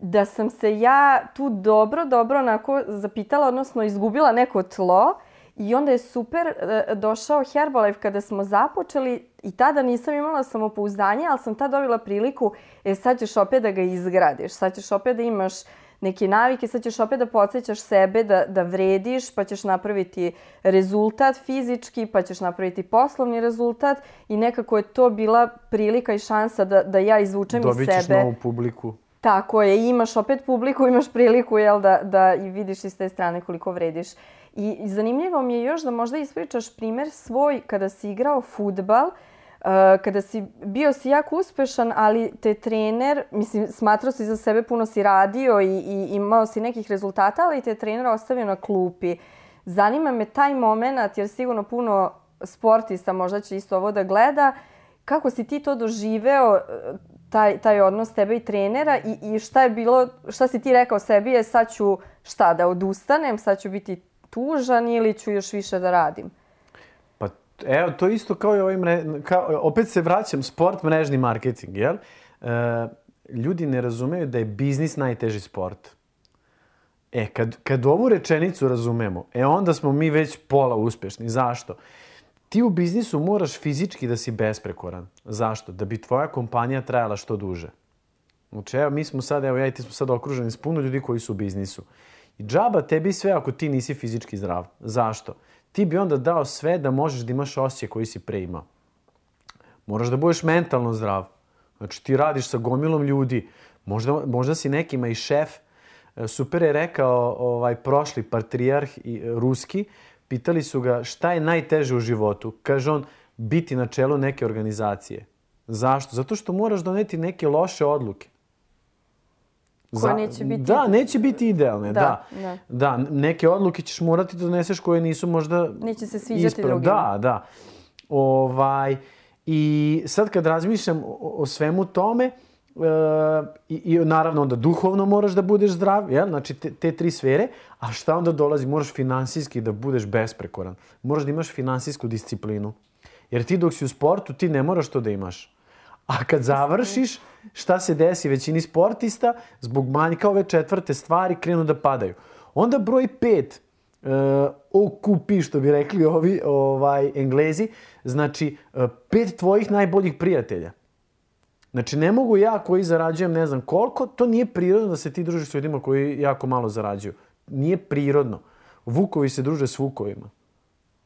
[0.00, 5.18] da sam se ja tu dobro, dobro onako zapitala, odnosno izgubila neko tlo
[5.56, 11.26] i onda je super e, došao Herbalife kada smo započeli i tada nisam imala samopouzdanje,
[11.30, 12.52] ali sam tada dobila priliku,
[12.84, 15.54] e sad ćeš opet da ga izgradiš, sad ćeš opet da imaš
[16.00, 20.32] neke navike, sad ćeš opet da podsjećaš sebe da, da vrediš, pa ćeš napraviti
[20.62, 26.64] rezultat fizički, pa ćeš napraviti poslovni rezultat i nekako je to bila prilika i šansa
[26.64, 27.94] da, da ja izvučem Dobit iz sebe.
[27.94, 28.94] Dobit ćeš novu publiku.
[29.20, 33.40] Tako je, imaš opet publiku, imaš priliku jel, da, da i vidiš iz te strane
[33.40, 34.08] koliko vrediš.
[34.54, 39.12] I, zanimljivo mi je još da možda ispričaš primer svoj kada si igrao futbal, uh,
[40.04, 44.86] kada si bio si jako uspešan, ali te trener, mislim, smatrao si za sebe, puno
[44.86, 49.16] si radio i, i imao si nekih rezultata, ali te trener ostavio na klupi.
[49.64, 52.12] Zanima me taj moment, jer sigurno puno
[52.44, 54.52] sportista možda će isto ovo da gleda,
[55.04, 56.60] kako si ti to doživeo,
[57.30, 60.98] taj, taj odnos tebe i trenera i, i šta je bilo, šta si ti rekao
[60.98, 65.78] sebi je sad ću šta da odustanem, sad ću biti tužan ili ću još više
[65.78, 66.30] da radim?
[67.64, 69.04] Evo, to isto kao i ovaj mre...
[69.24, 71.96] kao, opet se vraćam, sport, mrežni marketing, jel?
[72.40, 72.48] E,
[73.32, 75.96] ljudi ne razumeju da je biznis najteži sport.
[77.12, 81.28] E, kad, kad ovu rečenicu razumemo, e onda smo mi već pola uspešni.
[81.28, 81.76] Zašto?
[82.48, 85.08] Ti u biznisu moraš fizički da si besprekoran.
[85.24, 85.72] Zašto?
[85.72, 87.70] Da bi tvoja kompanija trajala što duže.
[88.52, 91.00] Znači, evo, mi smo sad, evo, ja i ti smo sad okruženi s puno ljudi
[91.00, 91.82] koji su u biznisu.
[92.38, 94.66] I džaba tebi sve ako ti nisi fizički zdrav.
[94.80, 95.34] Zašto?
[95.76, 98.64] Ti bi onda dao sve da možeš da imaš osjećaj koji si pre imao.
[99.86, 101.26] Moraš da budeš mentalno zdrav.
[101.78, 103.48] Znači, ti radiš sa gomilom ljudi.
[103.84, 105.50] Možda, možda si nekima i šef.
[106.16, 109.84] E, super je rekao ovaj prošli patrijarh i, ruski,
[110.28, 112.54] Pitali su ga šta je najteže u životu.
[112.62, 113.04] Kaže on,
[113.36, 115.26] biti na čelu neke organizacije.
[115.66, 116.16] Zašto?
[116.16, 118.28] Zato što moraš doneti neke loše odluke.
[120.00, 120.62] Koje neće biti...
[120.62, 122.56] Da, neće biti idealne, da, da.
[122.68, 125.68] Da, da neke odluke ćeš morati da doneseš koje nisu možda...
[125.80, 126.68] Neće se sviđati isprav...
[126.68, 126.92] drugima.
[126.92, 127.46] Da, da.
[128.08, 128.96] Ovaj,
[129.46, 132.30] I sad kad razmišljam o, o svemu tome,
[133.68, 136.28] i, i naravno onda duhovno moraš da budeš zdrav, jel?
[136.28, 137.48] znači te, te tri sfere,
[137.80, 138.66] a šta onda dolazi?
[138.66, 140.74] Moraš finansijski da budeš besprekoran.
[141.02, 142.72] Moraš da imaš finansijsku disciplinu.
[143.30, 145.55] Jer ti dok si u sportu, ti ne moraš to da imaš.
[146.06, 147.18] A kad završiš,
[147.52, 152.14] šta se desi većini sportista, zbog manjka ove četvrte stvari krenu da padaju.
[152.54, 153.60] Onda broj pet,
[154.02, 154.10] uh,
[154.72, 157.68] okupi, što bi rekli ovi ovaj, englezi,
[158.04, 160.72] znači uh, pet tvojih najboljih prijatelja.
[161.72, 165.22] Znači, ne mogu ja koji zarađujem ne znam koliko, to nije prirodno da se ti
[165.22, 167.14] družiš s ljudima koji jako malo zarađuju.
[167.46, 168.40] Nije prirodno.
[168.86, 170.30] Vukovi se druže s vukovima.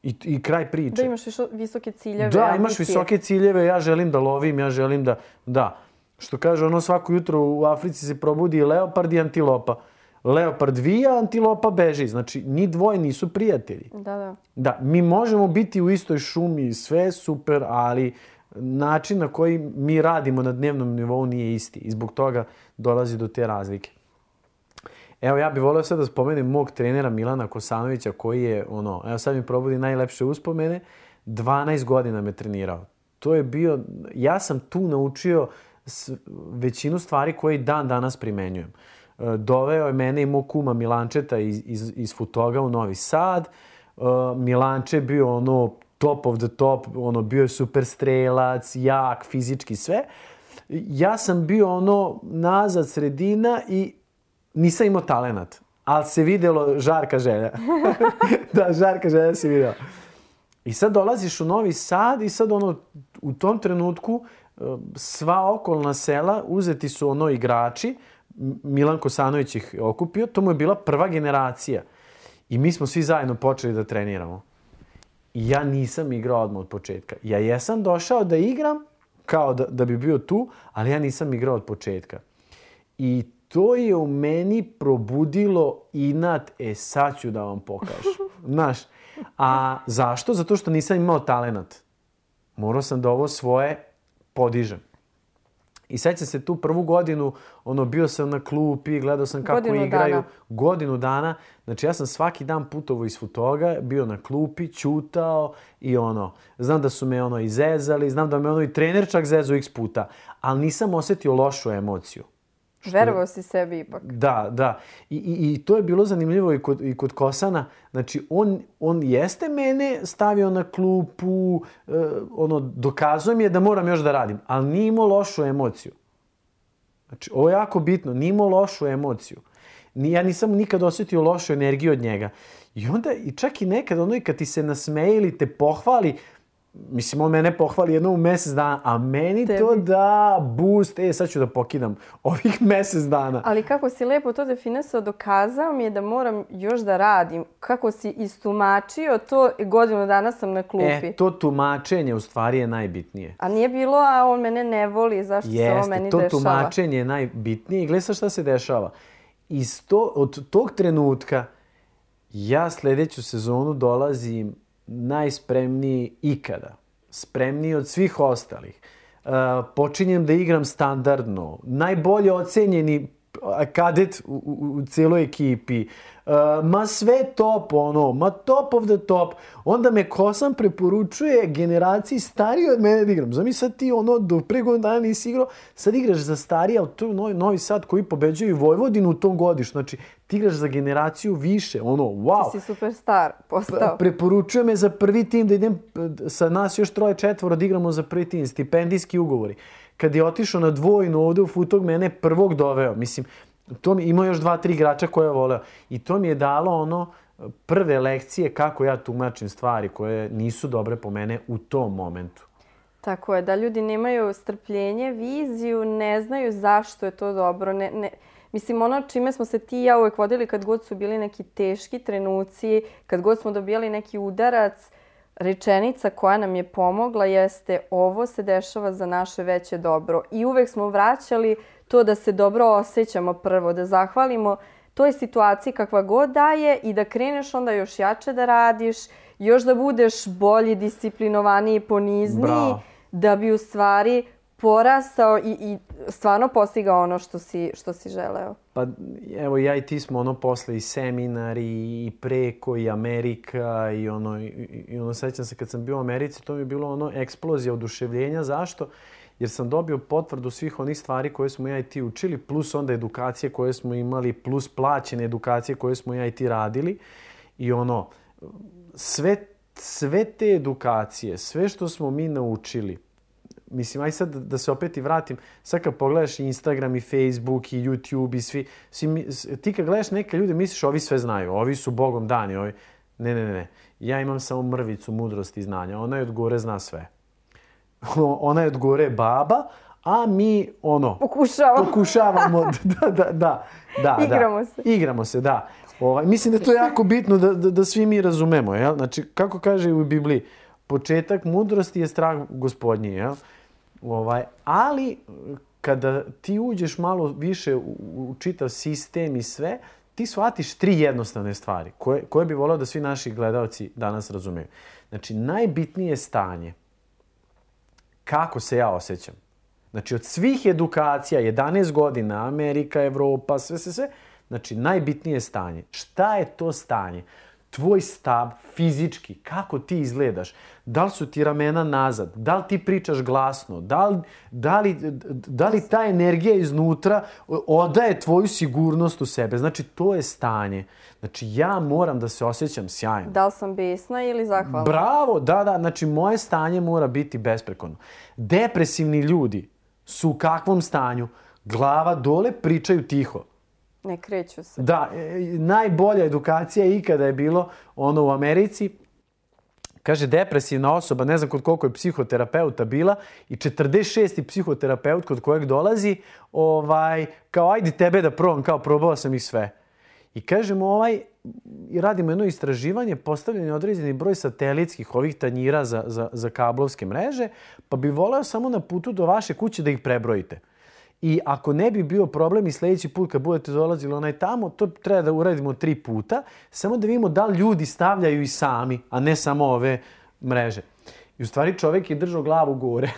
[0.02, 0.94] I, i kraj priče.
[0.94, 1.20] Da imaš
[1.52, 5.18] visoke ciljeve, Da, imaš visoke ciljeve, ja želim da lovim, ja želim da...
[5.46, 5.78] Da.
[6.18, 9.80] Što kaže, ono svako jutro u Africi se probudi leopard i antilopa.
[10.24, 12.08] Leopard vija, antilopa beži.
[12.08, 13.90] Znači, ni dvoje nisu prijatelji.
[13.92, 14.34] Da, da.
[14.54, 18.14] Da, mi možemo biti u istoj šumi, sve super, ali
[18.54, 22.44] način na koji mi radimo na dnevnom nivou nije isti i zbog toga
[22.76, 23.90] dolazi do te razlike.
[25.20, 29.18] Evo, ja bih volio sad da spomenem mog trenera Milana Kosanovića koji je, ono, evo
[29.18, 30.80] sad mi probudi najlepše uspomene,
[31.26, 32.86] 12 godina me trenirao.
[33.18, 33.78] To je bio,
[34.14, 35.48] ja sam tu naučio
[36.52, 38.72] većinu stvari koje dan danas primenjujem.
[39.18, 43.48] E, doveo je mene i mog kuma Milančeta iz, iz, iz Futoga u Novi Sad.
[43.48, 44.02] E,
[44.36, 49.76] Milanče je bio ono top of the top, ono, bio je super strelac, jak, fizički,
[49.76, 50.04] sve.
[50.68, 53.94] Ja sam bio ono nazad sredina i
[54.54, 57.50] nisam imao talenat, ali se videlo žarka želja.
[58.54, 59.74] da, žarka želja se videla.
[60.64, 62.76] I sad dolaziš u Novi Sad i sad ono,
[63.22, 64.24] u tom trenutku
[64.96, 67.96] sva okolna sela uzeti su ono igrači,
[68.62, 71.82] Milan Kosanović ih okupio, to mu je bila prva generacija.
[72.48, 74.42] I mi smo svi zajedno počeli da treniramo.
[75.34, 77.16] I ja nisam igrao odmah od početka.
[77.22, 78.84] Ja jesam došao da igram,
[79.26, 82.20] kao da, da bi bio tu, ali ja nisam igrao od početka.
[82.98, 88.12] I to je u meni probudilo inat, e sad ću da vam pokažem.
[88.54, 88.78] Znaš,
[89.38, 90.34] a zašto?
[90.34, 91.76] Zato što nisam imao talenat.
[92.56, 93.84] Morao sam da ovo svoje
[94.32, 94.80] podižem.
[95.88, 97.32] I sećam se tu prvu godinu,
[97.64, 100.14] ono, bio sam na klupi, gledao sam kako Godinu igraju.
[100.14, 100.24] dana.
[100.48, 101.34] Godinu dana.
[101.64, 106.82] Znači, ja sam svaki dan putovao iz Futoga, bio na klupi, čutao i ono, znam
[106.82, 110.08] da su me ono izezali, znam da me ono i trener čak zezao x puta,
[110.40, 112.24] ali nisam osetio lošu emociju.
[112.84, 114.02] Verovao si sebi ipak.
[114.02, 114.80] Da, da.
[115.10, 117.66] I, i, I to je bilo zanimljivo i kod, i kod Kosana.
[117.90, 121.92] Znači, on, on jeste mene stavio na klupu, e,
[122.36, 125.92] ono, dokazuje mi je da moram još da radim, ali nije imao lošu emociju.
[127.08, 129.38] Znači, ovo je jako bitno, nije imao lošu emociju.
[129.94, 132.30] Ni, ja nisam nikad osetio lošu energiju od njega.
[132.74, 136.16] I onda, i čak i nekad, ono, i kad ti se nasmeje ili te pohvali,
[136.72, 139.58] Mislim, on mene pohvali jednom u mesec dana, a meni Tebi.
[139.58, 143.42] to da boost, e, sad ću da pokidam ovih mesec dana.
[143.44, 147.44] Ali kako si lepo to definisao, dokazao mi je da moram još da radim.
[147.60, 151.06] Kako si istumačio to, godinu dana sam na klupi.
[151.06, 153.34] E, to tumačenje u stvari je najbitnije.
[153.38, 156.42] A nije bilo, a on mene ne voli, zašto se ovo Jeste, meni to dešava?
[156.42, 158.90] tumačenje je najbitnije i gledaj šta se dešava.
[159.48, 161.44] Iz to, od tog trenutka
[162.32, 164.54] ja sledeću sezonu dolazim
[164.90, 166.76] najspremniji ikada.
[167.10, 168.80] Spremniji od svih ostalih.
[169.24, 169.30] Uh,
[169.76, 171.58] počinjem da igram standardno.
[171.62, 173.08] Najbolje ocenjeni
[173.72, 175.86] kadet u, u, u cijeloj ekipi.
[176.26, 176.32] Uh,
[176.64, 179.34] ma sve top, ono, ma top of the top.
[179.64, 183.32] Onda me Kosan preporučuje generaciji stariji od mene da igram.
[183.32, 186.88] Zamisli sad ti ono, do pre godinu dana nisi igrao, sad igraš za stariji, ali
[186.96, 189.70] to je novi, novi sad koji pobeđuje i Vojvodinu u tom godišu.
[189.70, 192.52] Znači, ti igraš za generaciju više, ono, wow.
[192.52, 193.96] Ti si superstar postao.
[193.98, 197.92] Preporučuje me za prvi tim da idem e, sa nas još troje četvoro da igramo
[197.92, 199.56] za prvi tim, stipendijski ugovori.
[200.00, 202.94] Kad je otišao na dvojnu ovde u futog, mene prvog doveo.
[202.94, 203.26] Mislim,
[203.80, 205.60] to mi, imao još dva, tri igrača koje je voleo.
[205.90, 207.12] I to mi je dalo ono
[207.66, 212.46] prve lekcije kako ja tumačim stvari koje nisu dobre po mene u tom momentu.
[213.00, 217.72] Tako je, da ljudi nemaju strpljenje, viziju, ne znaju zašto je to dobro.
[217.72, 218.10] Ne, ne,
[218.52, 221.42] mislim, ono čime smo se ti i ja uvek vodili kad god su bili neki
[221.42, 224.90] teški trenuci, kad god smo dobijali neki udarac,
[225.40, 230.22] rečenica koja nam je pomogla jeste ovo se dešava za naše veće dobro.
[230.30, 231.56] I uvek smo vraćali
[231.88, 234.56] to da se dobro osjećamo prvo, da zahvalimo
[234.94, 238.96] toj situaciji kakva god daje i da kreneš onda još jače da radiš,
[239.38, 242.80] još da budeš bolji, disciplinovaniji, ponizniji, Bravo.
[243.12, 244.24] da bi u stvari
[244.60, 248.54] porastao i, i stvarno postigao ono što si, što si želeo.
[248.72, 248.86] Pa
[249.38, 251.66] evo ja i ti smo ono posle i seminari
[252.06, 254.46] i preko i Amerika i ono, i,
[254.88, 257.72] i ono sećam se kad sam bio u Americi to mi je bilo ono eksplozija
[257.72, 258.42] oduševljenja.
[258.42, 258.88] Zašto?
[259.38, 262.92] Jer sam dobio potvrdu svih onih stvari koje smo ja i ti učili, plus onda
[262.92, 266.98] edukacije koje smo imali, plus plaćene edukacije koje smo ja i ti radili.
[267.58, 268.08] I ono,
[268.94, 269.36] sve,
[269.74, 272.98] sve te edukacije, sve što smo mi naučili,
[273.70, 277.72] mislim, aj sad da se opet i vratim, sad kad pogledaš i Instagram i Facebook
[277.72, 279.24] i YouTube i svi, svi
[279.62, 282.72] ti kad gledaš neke ljude misliš ovi sve znaju, ovi su bogom dani, ovi...
[283.18, 283.68] Ne, ne, ne, ne.
[284.00, 285.98] Ja imam samo mrvicu mudrosti i znanja.
[285.98, 287.08] Ona je od gore zna sve.
[288.50, 289.68] Ona je od gore baba,
[290.04, 291.18] a mi ono...
[291.18, 291.86] Pokušavam.
[291.86, 293.66] Pokušavamo, da, da, da.
[294.02, 294.64] da Igramo da.
[294.64, 294.82] se.
[294.84, 295.68] Igramo se, da.
[296.00, 298.74] Ovaj, mislim da je to jako bitno da, da, da svi mi razumemo.
[298.74, 298.96] Jel?
[298.96, 300.44] Znači, kako kaže u Bibliji,
[300.86, 303.08] početak mudrosti je strah gospodnji.
[303.08, 303.34] Jel?
[304.02, 305.18] Ovaj, ali
[305.80, 309.78] kada ti uđeš malo više u, u čitav sistem i sve,
[310.14, 314.66] ti shvatiš tri jednostavne stvari koje, koje bi volao da svi naši gledalci danas razumeju.
[315.08, 316.74] Znači, najbitnije stanje
[318.24, 319.34] kako se ja osjećam.
[319.90, 324.10] Znači, od svih edukacija, 11 godina, Amerika, Evropa, sve, sve, sve,
[324.48, 325.82] znači, najbitnije je stanje.
[325.90, 327.24] Šta je to stanje?
[327.70, 330.54] Tvoj stav fizički, kako ti izgledaš,
[330.84, 334.18] da li su ti ramena nazad, da li ti pričaš glasno, da li,
[334.50, 334.96] da li,
[335.46, 337.24] da li ta energija iznutra
[337.66, 339.58] odaje tvoju sigurnost u sebe.
[339.58, 340.84] Znači, to je stanje.
[341.20, 343.30] Znači, ja moram da se osjećam sjajno.
[343.30, 344.84] Da li sam besna ili zahvalna?
[344.84, 347.96] Bravo, da, da, znači moje stanje mora biti besprekorno.
[348.36, 349.68] Depresivni ljudi
[350.04, 351.28] su u kakvom stanju?
[351.64, 353.44] Glava dole, pričaju tiho.
[354.02, 354.82] Ne kreću se.
[354.82, 358.90] Da, e, najbolja edukacija ikada je bilo ono u Americi.
[360.02, 363.14] Kaže, depresivna osoba, ne znam kod koliko je psihoterapeuta bila,
[363.48, 364.42] i 46.
[364.42, 366.16] psihoterapeut kod kojeg dolazi,
[366.52, 369.70] ovaj, kao ajde tebe da probam, kao probao sam ih sve.
[370.34, 371.20] I kažemo, ovaj,
[371.90, 377.06] i radimo jedno istraživanje, postavljen je određeni broj satelitskih ovih tanjira za, za, za kablovske
[377.06, 377.48] mreže,
[377.88, 380.60] pa bi voleo samo na putu do vaše kuće da ih prebrojite.
[381.22, 384.86] I ako ne bi bio problem i sledeći put kad budete dolazili onaj tamo, to
[384.86, 389.20] treba da uradimo tri puta, samo da vidimo da li ljudi stavljaju i sami, a
[389.20, 390.00] ne samo ove
[390.40, 390.82] mreže.
[391.38, 393.10] I u stvari čovek je držao glavu gore.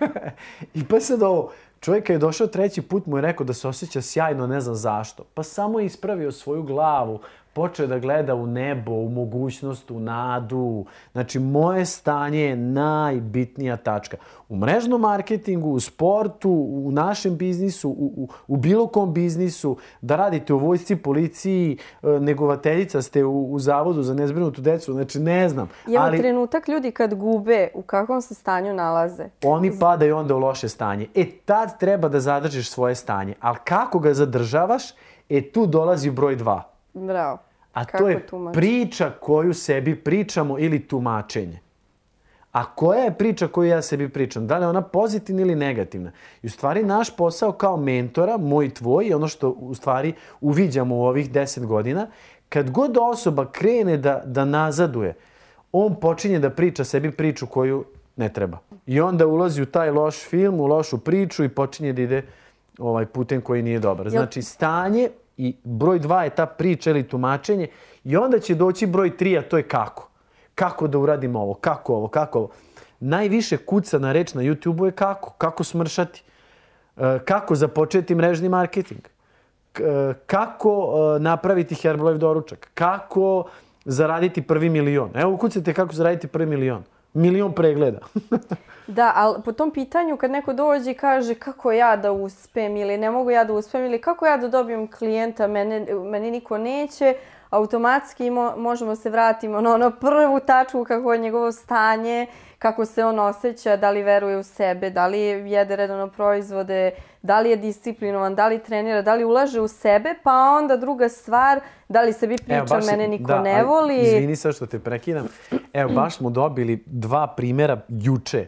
[0.74, 4.02] I pa sad ovo, čovjek je došao treći put mu je rekao da se osjeća
[4.02, 5.24] sjajno, ne znam zašto.
[5.34, 7.20] Pa samo je ispravio svoju glavu,
[7.60, 10.84] počeo da gleda u nebo, u mogućnost, u nadu.
[11.12, 14.16] Znači, moje stanje je najbitnija tačka.
[14.48, 20.16] U mrežnom marketingu, u sportu, u našem biznisu, u, u, u bilo kom biznisu, da
[20.16, 25.48] radite u vojsci, policiji, e, negovateljica ste u, u zavodu za nezbrinutu decu, znači ne
[25.48, 25.68] znam.
[25.86, 29.28] Evo ali, trenutak ljudi kad gube, u kakvom se stanju nalaze?
[29.44, 31.06] Oni padaju onda u loše stanje.
[31.14, 33.34] E, tad treba da zadržiš svoje stanje.
[33.40, 34.82] Ali kako ga zadržavaš,
[35.28, 36.62] e tu dolazi broj dva.
[36.94, 37.49] Bravo.
[37.72, 38.54] A Kako to je tumač?
[38.54, 41.60] priča koju sebi pričamo ili tumačenje.
[42.52, 44.46] A koja je priča koju ja sebi pričam?
[44.46, 46.12] Da li je ona pozitivna ili negativna?
[46.42, 50.96] I u stvari naš posao kao mentora, moj i tvoj, ono što u stvari uviđamo
[50.96, 52.06] u ovih deset godina,
[52.48, 55.14] kad god osoba krene da, da nazaduje,
[55.72, 57.84] on počinje da priča sebi priču koju
[58.16, 58.58] ne treba.
[58.86, 62.22] I onda ulazi u taj loš film, u lošu priču i počinje da ide
[62.78, 64.10] ovaj putem koji nije dobar.
[64.10, 65.08] Znači, stanje
[65.40, 67.68] I broj dva je ta priča ili tumačenje
[68.04, 70.08] i onda će doći broj tri, a to je kako.
[70.54, 72.48] Kako da uradimo ovo, kako ovo, kako ovo.
[73.00, 75.30] Najviše kuca na reč na YouTube-u je kako.
[75.38, 76.22] Kako smršati.
[76.96, 79.00] E, kako započeti mrežni marketing.
[79.78, 82.70] E, kako e, napraviti Herbalife doručak.
[82.74, 83.44] Kako
[83.84, 85.10] zaraditi prvi milion.
[85.14, 87.98] Evo ukucajte kako zaraditi prvi milion milion pregleda.
[88.86, 92.98] da, ali po tom pitanju kad neko dođe i kaže kako ja da uspem ili
[92.98, 97.14] ne mogu ja da uspem ili kako ja da dobijem klijenta, mene, mene niko neće,
[97.50, 102.26] automatski mo, možemo se vratimo na ono prvu tačku kako je njegovo stanje,
[102.58, 106.90] kako se on osjeća, da li veruje u sebe, da li jede redano proizvode,
[107.22, 111.08] da li je disciplinovan, da li trenira, da li ulaže u sebe, pa onda druga
[111.08, 113.96] stvar, da li sebi priča, Evo, baš, mene niko da, ne voli.
[113.96, 115.28] Izvini sad što te prekidam.
[115.72, 118.46] Evo, baš smo dobili dva primjera juče.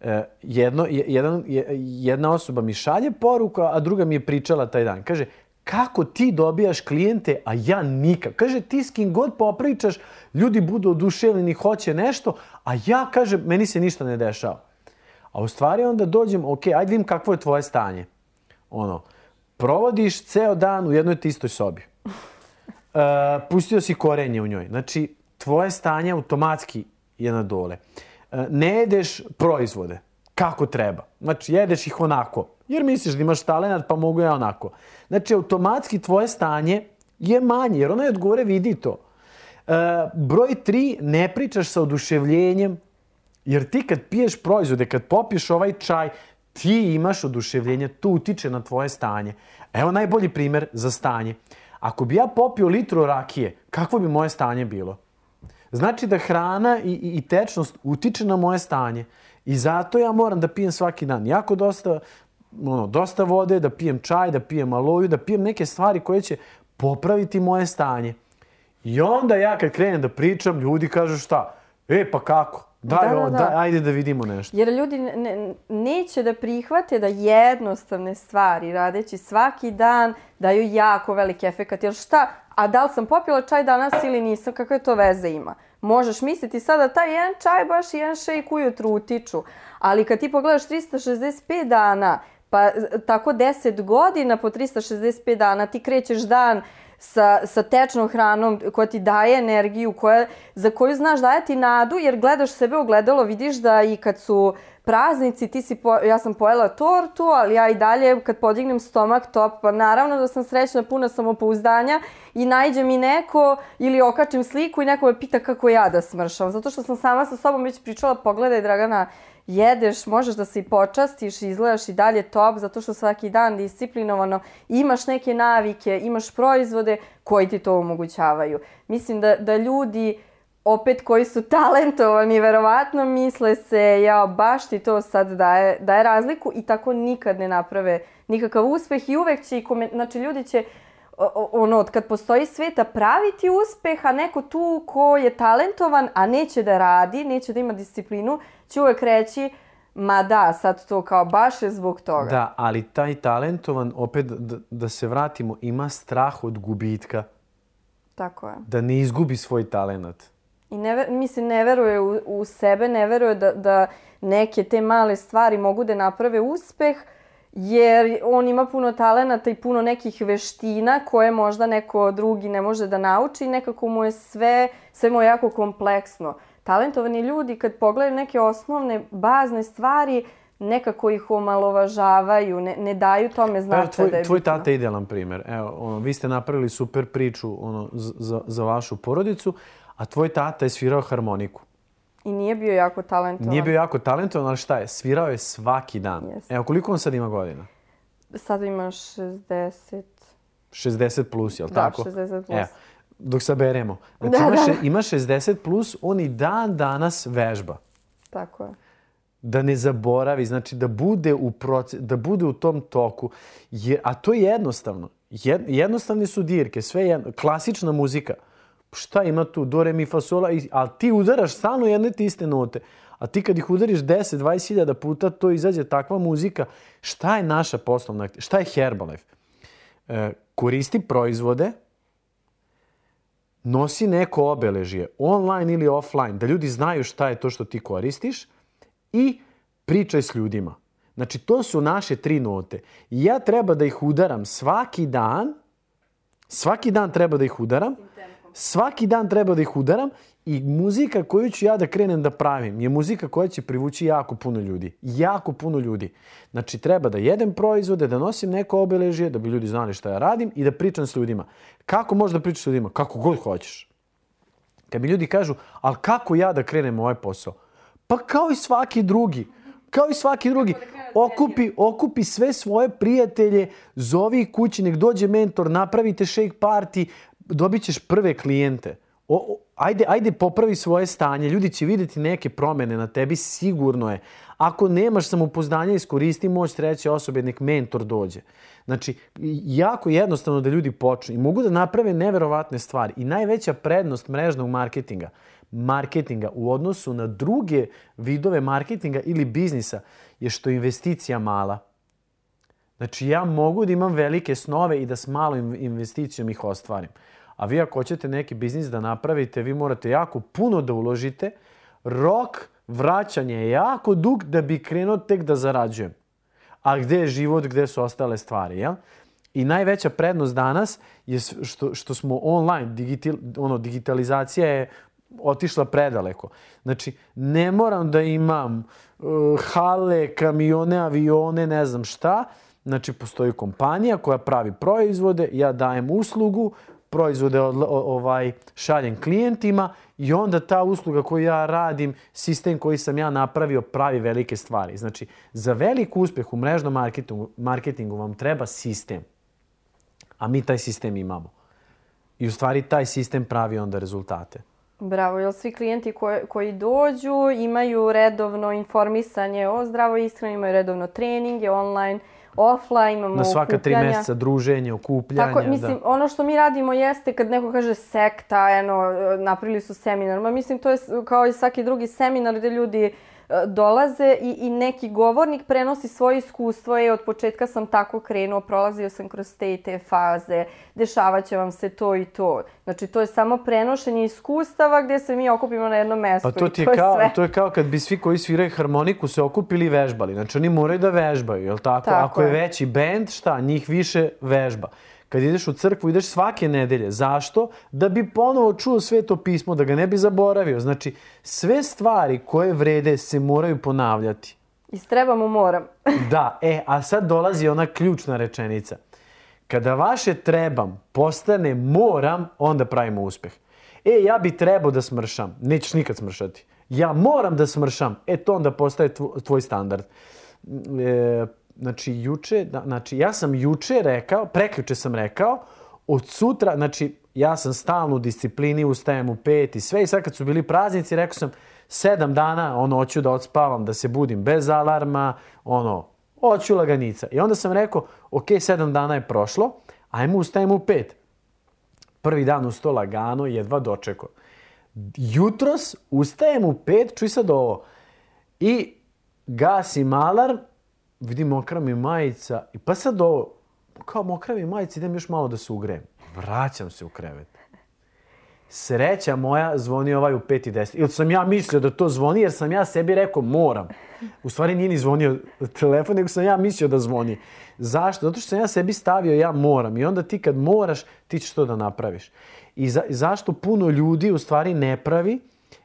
[0.00, 1.44] E, jedno, jedan,
[1.76, 5.02] jedna osoba mi šalje poruku, a druga mi je pričala taj dan.
[5.02, 5.26] Kaže,
[5.70, 8.34] kako ti dobijaš klijente, a ja nikak.
[8.36, 9.94] Kaže, ti s kim god popričaš,
[10.34, 14.60] ljudi budu oduševljeni, hoće nešto, a ja, kaže, meni se ništa ne dešava.
[15.32, 18.06] A u stvari onda dođem, ok, ajde vidim kakvo je tvoje stanje.
[18.70, 19.02] Ono,
[19.56, 21.82] provodiš ceo dan u jednoj tistoj sobi.
[22.04, 22.10] Uh,
[23.50, 24.66] pustio si korenje u njoj.
[24.68, 26.84] Znači, tvoje stanje automatski
[27.18, 27.76] je na dole.
[28.32, 30.00] Uh, ne jedeš proizvode
[30.34, 31.04] kako treba.
[31.20, 32.46] Znači, jedeš ih onako.
[32.70, 34.70] Jer misliš da imaš talenat, pa mogu ja onako.
[35.08, 36.84] Znači, automatski tvoje stanje
[37.18, 38.96] je manje, jer onaj od gore vidi to.
[39.66, 39.74] Uh,
[40.14, 42.78] broj tri, ne pričaš sa oduševljenjem,
[43.44, 46.10] Jer ti kad piješ proizvode, kad popiješ ovaj čaj,
[46.52, 49.34] ti imaš oduševljenje, to utiče na tvoje stanje.
[49.72, 51.34] Evo najbolji primer za stanje.
[51.80, 54.98] Ako bi ja popio litru rakije, kakvo bi moje stanje bilo?
[55.72, 59.04] Znači da hrana i, i, i tečnost utiče na moje stanje.
[59.44, 61.26] I zato ja moram da pijem svaki dan.
[61.26, 61.98] Jako dosta,
[62.66, 66.36] ono, dosta vode, da pijem čaj, da pijem aloju, da pijem neke stvari koje će
[66.76, 68.14] popraviti moje stanje.
[68.84, 71.54] I onda ja kad krenem da pričam, ljudi kažu šta?
[71.88, 72.66] E, pa kako?
[72.82, 73.38] Daj, da, da, da.
[73.38, 74.56] daj, ajde da vidimo nešto.
[74.56, 81.46] Jer ljudi ne, neće da prihvate da jednostavne stvari, radeći svaki dan, daju jako veliki
[81.46, 81.82] efekt.
[81.82, 85.54] Jer šta, a da li sam popila čaj danas ili nisam, kakve to veze ima?
[85.80, 89.42] Možeš misliti sada taj jedan čaj baš i jedan šejk ujutru utiču.
[89.78, 92.18] Ali kad ti pogledaš 365 dana,
[92.50, 92.70] pa
[93.06, 96.62] tako 10 godina po 365 dana ti krećeš dan
[96.98, 101.96] sa, sa tečnom hranom koja ti daje energiju, koja, za koju znaš daje ti nadu,
[101.96, 106.18] jer gledaš sebe u gledalo, vidiš da i kad su praznici, ti si po, ja
[106.18, 110.44] sam pojela tortu, ali ja i dalje kad podignem stomak top, pa naravno da sam
[110.44, 112.00] srećna, puna samopouzdanja
[112.34, 116.50] i najde mi neko ili okačim sliku i neko me pita kako ja da smršam.
[116.50, 119.06] Zato što sam sama sa sobom već pričala, pogledaj Dragana,
[119.56, 124.40] jedeš, možeš da se i počastiš izgledaš i dalje top, zato što svaki dan disciplinovano
[124.68, 128.60] imaš neke navike, imaš proizvode koji ti to omogućavaju.
[128.88, 130.18] Mislim da, da ljudi
[130.64, 136.52] opet koji su talentovani, verovatno misle se, ja baš ti to sad daje, daje razliku
[136.54, 139.62] i tako nikad ne naprave nikakav uspeh i uvek će
[139.92, 140.64] znači ljudi će
[141.52, 146.62] ono, od kad postoji sveta praviti uspeh, a neko tu ko je talentovan, a neće
[146.62, 148.38] da radi, neće da ima disciplinu,
[148.70, 149.50] će uvek reći,
[149.94, 152.30] ma da, sad to kao baš je zbog toga.
[152.30, 157.24] Da, ali taj talentovan, opet da, da se vratimo, ima strah od gubitka.
[158.14, 158.54] Tako je.
[158.66, 160.24] Da ne izgubi svoj talent.
[160.70, 163.86] I ne, mislim, ne veruje u, u sebe, ne veruje da, da
[164.20, 166.96] neke te male stvari mogu da naprave uspeh,
[167.52, 172.86] jer on ima puno talenata i puno nekih veština koje možda neko drugi ne može
[172.86, 176.34] da nauči i nekako mu je sve, sve mu je jako kompleksno.
[176.64, 180.24] Talentovani ljudi kad pogledaju neke osnovne, bazne stvari,
[180.58, 185.06] nekako ih omalovažavaju, ne, ne daju tome značaj tvoj, da je Tvoj tata je idealan
[185.06, 185.42] primer.
[185.46, 189.54] Evo, ono, vi ste napravili super priču ono, za, za vašu porodicu,
[189.96, 191.62] a tvoj tata je svirao harmoniku.
[192.24, 193.50] I nije bio jako talentovan.
[193.50, 194.88] Nije bio jako talentovan, ali šta je?
[194.88, 196.22] Svirao je svaki dan.
[196.22, 196.54] Yes.
[196.54, 197.66] Evo, koliko on sad ima godina?
[198.34, 200.02] Sad ima 60.
[200.70, 202.02] 60 plus, je li da, tako?
[202.04, 202.58] Da, 60 plus.
[202.58, 202.66] Evo,
[203.20, 203.96] dok saberemo.
[204.20, 204.86] Znači, da, ima, še, da.
[204.86, 207.76] ima 60 plus, on i dan danas vežba.
[208.30, 208.70] Tako je.
[209.42, 213.30] Da ne zaboravi, znači da bude u, proces, da bude u tom toku.
[213.70, 215.08] Je, a to je jednostavno.
[215.30, 218.34] Jed, jednostavne su dirke, sve jedno, klasična muzika
[218.92, 222.46] šta ima tu, do, re, mi, fa, sola, ali ti udaraš stalno jedne te iste
[222.46, 222.80] note.
[223.18, 226.64] A ti kad ih udariš 10, 20 hiljada puta, to izađe takva muzika.
[227.00, 228.28] Šta je naša poslovna?
[228.38, 229.24] Šta je Herbalife?
[230.08, 231.72] E, koristi proizvode,
[233.62, 238.48] nosi neko obeležje, online ili offline, da ljudi znaju šta je to što ti koristiš
[239.12, 239.40] i
[239.84, 240.74] pričaj s ljudima.
[241.14, 242.80] Znači, to su naše tri note.
[243.10, 245.54] I ja treba da ih udaram svaki dan,
[246.48, 247.96] svaki dan treba da ih udaram,
[248.52, 250.10] svaki dan treba da ih udaram
[250.46, 254.34] i muzika koju ću ja da krenem da pravim je muzika koja će privući jako
[254.34, 254.92] puno ljudi.
[255.02, 256.12] Jako puno ljudi.
[256.50, 260.18] Znači, treba da jedem proizvode, da nosim neko obeležje, da bi ljudi znali šta ja
[260.18, 261.44] radim i da pričam s ljudima.
[261.86, 262.90] Kako možeš da pričaš s ljudima?
[262.90, 263.88] Kako god hoćeš.
[264.90, 267.54] Kad mi ljudi kažu, ali kako ja da krenem ovaj posao?
[268.06, 269.46] Pa kao i svaki drugi.
[269.90, 270.74] Kao i svaki drugi.
[271.14, 277.06] Okupi, okupi sve svoje prijatelje, zovi kući, nek dođe mentor, napravite shake party,
[277.50, 278.96] dobit ćeš prve klijente.
[279.28, 284.10] O, o, ajde, ajde popravi svoje stanje, ljudi će videti neke promene na tebi, sigurno
[284.12, 284.20] je.
[284.56, 288.40] Ako nemaš samopouzdanja, iskoristi moć treće osobe, nek mentor dođe.
[288.84, 289.14] Znači,
[289.64, 293.12] jako jednostavno da ljudi počnu i mogu da naprave neverovatne stvari.
[293.16, 295.30] I najveća prednost mrežnog marketinga,
[295.70, 297.86] marketinga u odnosu na druge
[298.16, 300.00] vidove marketinga ili biznisa
[300.40, 301.89] je što je investicija mala.
[303.00, 307.08] Znači, ja mogu da imam velike snove i da s malom investicijom ih ostvarim.
[307.56, 311.50] A vi ako hoćete neki biznis da napravite, vi morate jako puno da uložite.
[312.04, 316.14] Rok vraćanja je jako dug da bi krenuo tek da zarađujem.
[316.82, 318.94] A gde je život, gde su ostale stvari, jel?
[319.54, 324.90] I najveća prednost danas je što, što smo online, digital, ono, digitalizacija je
[325.38, 326.48] otišla predaleko.
[326.82, 328.84] Znači, ne moram da imam
[329.18, 332.44] uh, hale, kamione, avione, ne znam šta.
[332.84, 336.72] Znači, postoji kompanija koja pravi proizvode, ja dajem uslugu,
[337.10, 343.18] proizvode od, ovaj, šaljem klijentima i onda ta usluga koju ja radim, sistem koji sam
[343.18, 344.96] ja napravio, pravi velike stvari.
[344.96, 349.24] Znači, za velik uspeh u mrežnom marketingu, marketingu vam treba sistem.
[350.38, 351.50] A mi taj sistem imamo.
[352.38, 354.62] I u stvari taj sistem pravi onda rezultate.
[355.00, 361.06] Bravo, jel svi klijenti koji, koji dođu imaju redovno informisanje o zdravoj ishrani, imaju redovno
[361.06, 362.20] treninge online,
[362.56, 363.98] offline, imamo Na svaka okupljanja.
[364.00, 365.52] tri meseca druženje, okupljanja.
[365.52, 366.08] Tako, mislim, da.
[366.08, 369.02] ono što mi radimo jeste kad neko kaže sekta, eno,
[369.38, 370.40] napravili su seminar.
[370.40, 373.12] Ma, mislim, to je kao i svaki drugi seminar gde ljudi E,
[373.66, 379.10] dolaze i, i neki govornik prenosi svoje iskustvo je od početka sam tako krenuo, prolazio
[379.10, 382.62] sam kroz te i te faze, dešavat će vam se to i to.
[382.84, 386.68] Znači to je samo prenošenje iskustava gde se mi okupimo na jednom mestu pa to
[386.68, 387.30] ti je, to je kao, sve.
[387.34, 390.34] To je kao kad bi svi koji sviraju harmoniku se okupili i vežbali.
[390.34, 392.04] Znači oni moraju da vežbaju, je li tako?
[392.04, 392.46] tako Ako je.
[392.46, 393.60] je veći bend, šta?
[393.60, 394.88] Njih više vežba
[395.30, 397.10] kad ideš u crkvu, ideš svake nedelje.
[397.10, 397.70] Zašto?
[397.92, 400.80] Da bi ponovo čuo sveto pismo, da ga ne bi zaboravio.
[400.80, 404.56] Znači, sve stvari koje vrede se moraju ponavljati.
[404.88, 405.86] Istrebamo moram.
[406.30, 408.96] da, e, a sad dolazi ona ključna rečenica.
[409.66, 413.52] Kada vaše trebam postane moram, onda pravimo uspeh.
[414.04, 415.56] E, ja bi trebao da smršam.
[415.62, 416.64] Nećeš nikad smršati.
[416.88, 418.16] Ja moram da smršam.
[418.26, 419.14] E, to onda postaje
[419.44, 420.04] tvoj standard.
[421.00, 421.46] E,
[421.80, 425.62] znači juče, da, znači ja sam juče rekao, prekjuče sam rekao,
[426.06, 430.22] od sutra, znači ja sam stalno u disciplini, ustajem u pet i sve i sad
[430.22, 431.50] kad su bili praznici, rekao sam
[431.88, 436.06] sedam dana, ono, hoću da odspavam, da se budim bez alarma, ono,
[436.40, 437.26] hoću laganica.
[437.32, 439.72] I onda sam rekao, ok, sedam dana je prošlo,
[440.10, 441.16] Ajmo ustajemo u pet.
[442.22, 444.28] Prvi dan u sto lagano, jedva dočeko.
[445.16, 447.84] Jutros ustajem u pet, čuj sad ovo.
[448.60, 448.94] I
[449.46, 450.58] gasim alarm,
[451.20, 452.64] vidim mokra mi majica.
[452.72, 453.52] I pa sad ovo,
[454.04, 456.02] kao mokra mi majica, idem još malo da se ugrejem.
[456.36, 457.48] Vraćam se u krevet.
[458.68, 460.96] Sreća moja, zvoni ovaj u 5 i 10.
[460.96, 463.88] Ili sam ja mislio da to zvoni, jer sam ja sebi rekao moram.
[464.42, 465.36] U stvari nije ni zvonio
[465.80, 467.38] telefon, nego sam ja mislio da zvoni.
[467.78, 468.26] Zašto?
[468.26, 469.96] Zato što sam ja sebi stavio ja moram.
[469.96, 472.30] I onda ti kad moraš, ti ćeš to da napraviš.
[472.76, 475.40] I za, zašto puno ljudi u stvari ne pravi,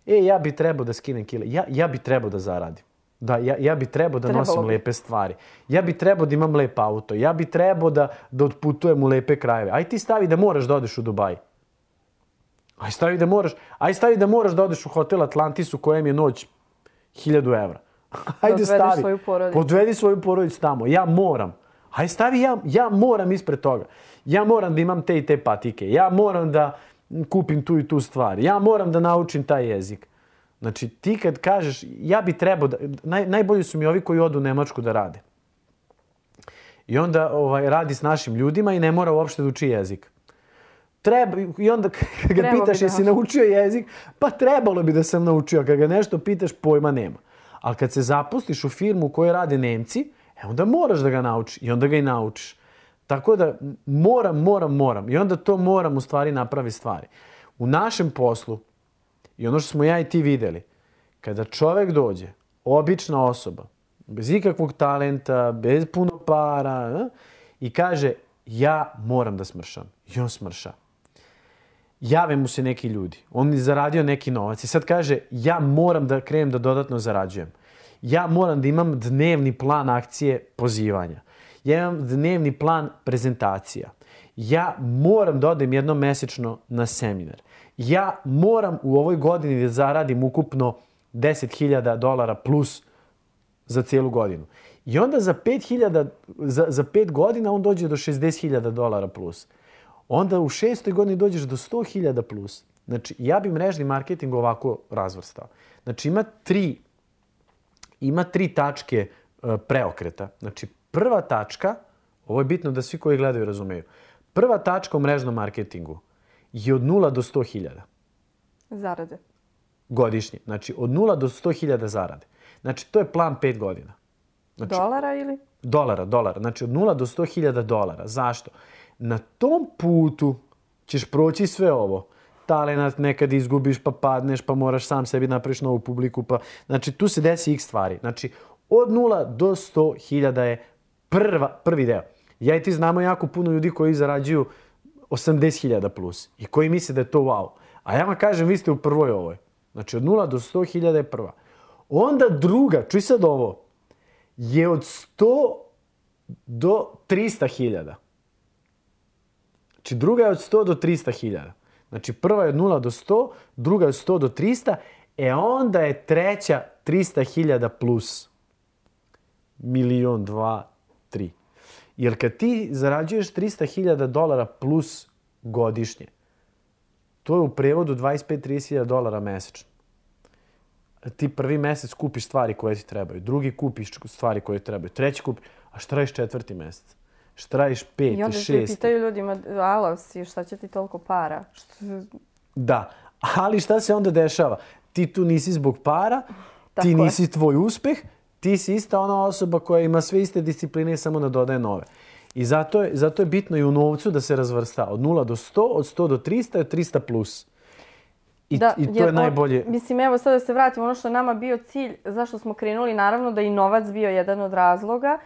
[0.06, 2.85] e, ja bi trebao da skinem kile, ja, ja bi trebao da zaradim.
[3.20, 4.74] Da, ja, ja bi trebao da Trebalo nosim bi.
[4.74, 5.36] lepe stvari.
[5.68, 7.14] Ja bi trebao da imam lep auto.
[7.16, 9.72] Ja bi trebao da, da otputujem u lepe krajeve.
[9.72, 11.36] Aj ti stavi da moraš da odeš u Dubaj.
[12.78, 16.08] Aj stavi da moraš, aj stavi da moraš da odeš u hotel Atlantis u kojem
[16.08, 16.48] je noć
[17.16, 17.80] 1000 evra.
[18.42, 19.02] Ajde odvedeš stavi.
[19.02, 19.60] svoju porodicu.
[19.60, 20.88] Podvedi svoju porodicu tamo.
[20.88, 21.56] Ja moram.
[21.92, 23.86] Aj stavi ja, ja moram ispred toga.
[24.26, 25.92] Ja moram da imam te i te patike.
[25.92, 26.78] Ja moram da
[27.30, 28.40] kupim tu i tu stvar.
[28.40, 30.08] Ja moram da naučim taj jezik.
[30.66, 32.78] Znači ti kad kažeš ja bi trebao da...
[33.04, 35.20] Naj, najbolji su mi ovi koji odu u Nemačku da rade.
[36.88, 40.12] I onda ovaj, radi s našim ljudima i ne mora uopšte da uči jezik.
[41.02, 41.90] Treba, I onda
[42.22, 43.86] kad ga bi pitaš da jesi naučio jezik,
[44.20, 45.64] pa trebalo bi da sam naučio.
[45.66, 47.18] Kad ga nešto pitaš, pojma nema.
[47.62, 50.12] Ali kad se zapustiš u firmu u kojoj rade Nemci,
[50.44, 52.56] e onda moraš da ga nauči i onda ga i naučiš.
[53.08, 55.10] Tako da moram, moram, moram.
[55.10, 57.08] I onda to moram u stvari napravi stvari.
[57.58, 58.60] U našem poslu,
[59.38, 60.64] i ono što smo ja i ti videli,
[61.22, 62.28] kada čovek dođe,
[62.64, 63.64] obična osoba,
[64.08, 67.10] bez ikakvog talenta, bez puno para, eh,
[67.60, 68.14] i kaže
[68.46, 69.92] ja moram da smršam.
[70.16, 70.74] I on smrša.
[72.00, 73.18] Jave mu se neki ljudi.
[73.32, 77.52] On je zaradio neki novac i sad kaže ja moram da krenem da dodatno zarađujem.
[78.02, 81.22] Ja moram da imam dnevni plan akcije pozivanja.
[81.64, 83.90] Ja imam dnevni plan prezentacija.
[84.36, 87.42] Ja moram da odem jednom mesečno na seminar.
[87.78, 90.78] Ja moram u ovoj godini da zaradim ukupno
[91.14, 92.84] 10.000 dolara plus
[93.66, 94.46] za cijelu godinu.
[94.86, 96.08] I onda za 5000
[96.38, 99.48] za, za 5 godina on dođe do 60.000 dolara plus.
[100.08, 102.64] Onda u šestoj godini dođeš do 100.000 plus.
[102.88, 105.48] Znači, ja bi mrežni marketing ovako razvrstao.
[105.84, 106.78] Znači, ima tri,
[108.00, 109.08] ima tri tačke
[109.44, 110.28] e, preokreta.
[110.40, 111.76] Znači, prva tačka,
[112.28, 113.84] ovo je bitno da svi koji gledaju razumeju,
[114.34, 116.00] prva tačka u mrežnom marketingu
[116.56, 117.70] je od 0 do 100.000
[118.70, 119.18] Zarade.
[119.90, 120.40] godišnje.
[120.46, 122.26] Znači, od 0 do 100.000 zarade.
[122.62, 123.94] Znači, to je plan 5 godina.
[124.58, 125.38] Znači, Dolara ili?
[125.62, 126.42] Dolara, dolara.
[126.42, 128.08] Znači od 0 do 100.000 dolara.
[128.08, 128.52] Zašto?
[128.98, 130.36] Na tom putu
[130.86, 132.08] ćeš proći sve ovo.
[132.46, 136.24] Talenat nekad izgubiš pa padneš pa moraš sam sebi napraviš novu publiku.
[136.24, 136.40] Pa...
[136.66, 137.98] Znači tu se desi x stvari.
[138.00, 138.32] Znači
[138.70, 140.64] od 0 do 100.000 je
[141.10, 142.02] prva, prvi deo.
[142.40, 144.46] Ja i ti znamo jako puno ljudi koji zarađuju
[145.10, 147.50] 80.000 plus i koji misle da je to wow.
[147.84, 149.38] A ja vam kažem, vi ste u prvoj ovoj.
[149.74, 151.34] Znači od 0 do 100.000 je prva.
[151.90, 153.62] Onda druga, čuj sad ovo,
[154.38, 155.56] je od 100
[156.46, 157.96] do 300 hiljada.
[159.74, 161.54] Znači druga je od 100 do 300 hiljada.
[161.90, 164.76] Znači prva je od 0 do 100, druga je od 100 do 300,
[165.18, 168.30] e onda je treća 300 hiljada plus.
[169.58, 170.75] Milion, dva.
[171.98, 175.08] Jer kad ti zarađuješ 300 hiljada dolara plus
[175.42, 176.06] godišnje,
[177.24, 179.76] to je u prevodu 25-30 hiljada dolara mesečno
[181.10, 185.22] ti prvi mesec kupiš stvari koje ti trebaju, drugi kupiš stvari koje ti trebaju, treći
[185.22, 186.96] kupiš, a šta radiš četvrti mesec?
[187.36, 188.76] Šta radiš I peti, onda se šesti?
[188.76, 191.44] pitaju ljudima, alo si, šta će ti toliko para?
[191.54, 191.76] Što...
[192.56, 192.92] Da,
[193.36, 194.58] ali šta se onda dešava?
[194.94, 196.22] Ti tu nisi zbog para,
[196.74, 196.96] Tako ti je.
[196.96, 197.98] nisi tvoj uspeh,
[198.46, 201.84] ti si ista ona osoba koja ima sve iste discipline i samo da dodaje nove.
[202.36, 205.36] I zato je, zato je bitno i u novcu da se razvrsta od 0 do
[205.36, 207.48] 100, od 100 do 300 i od 300 plus.
[208.50, 209.64] I, i to jer je najbolje.
[209.68, 212.94] mislim, evo sad da se vratimo, ono što je nama bio cilj, zašto smo krenuli,
[212.94, 215.18] naravno da je i novac bio jedan od razloga,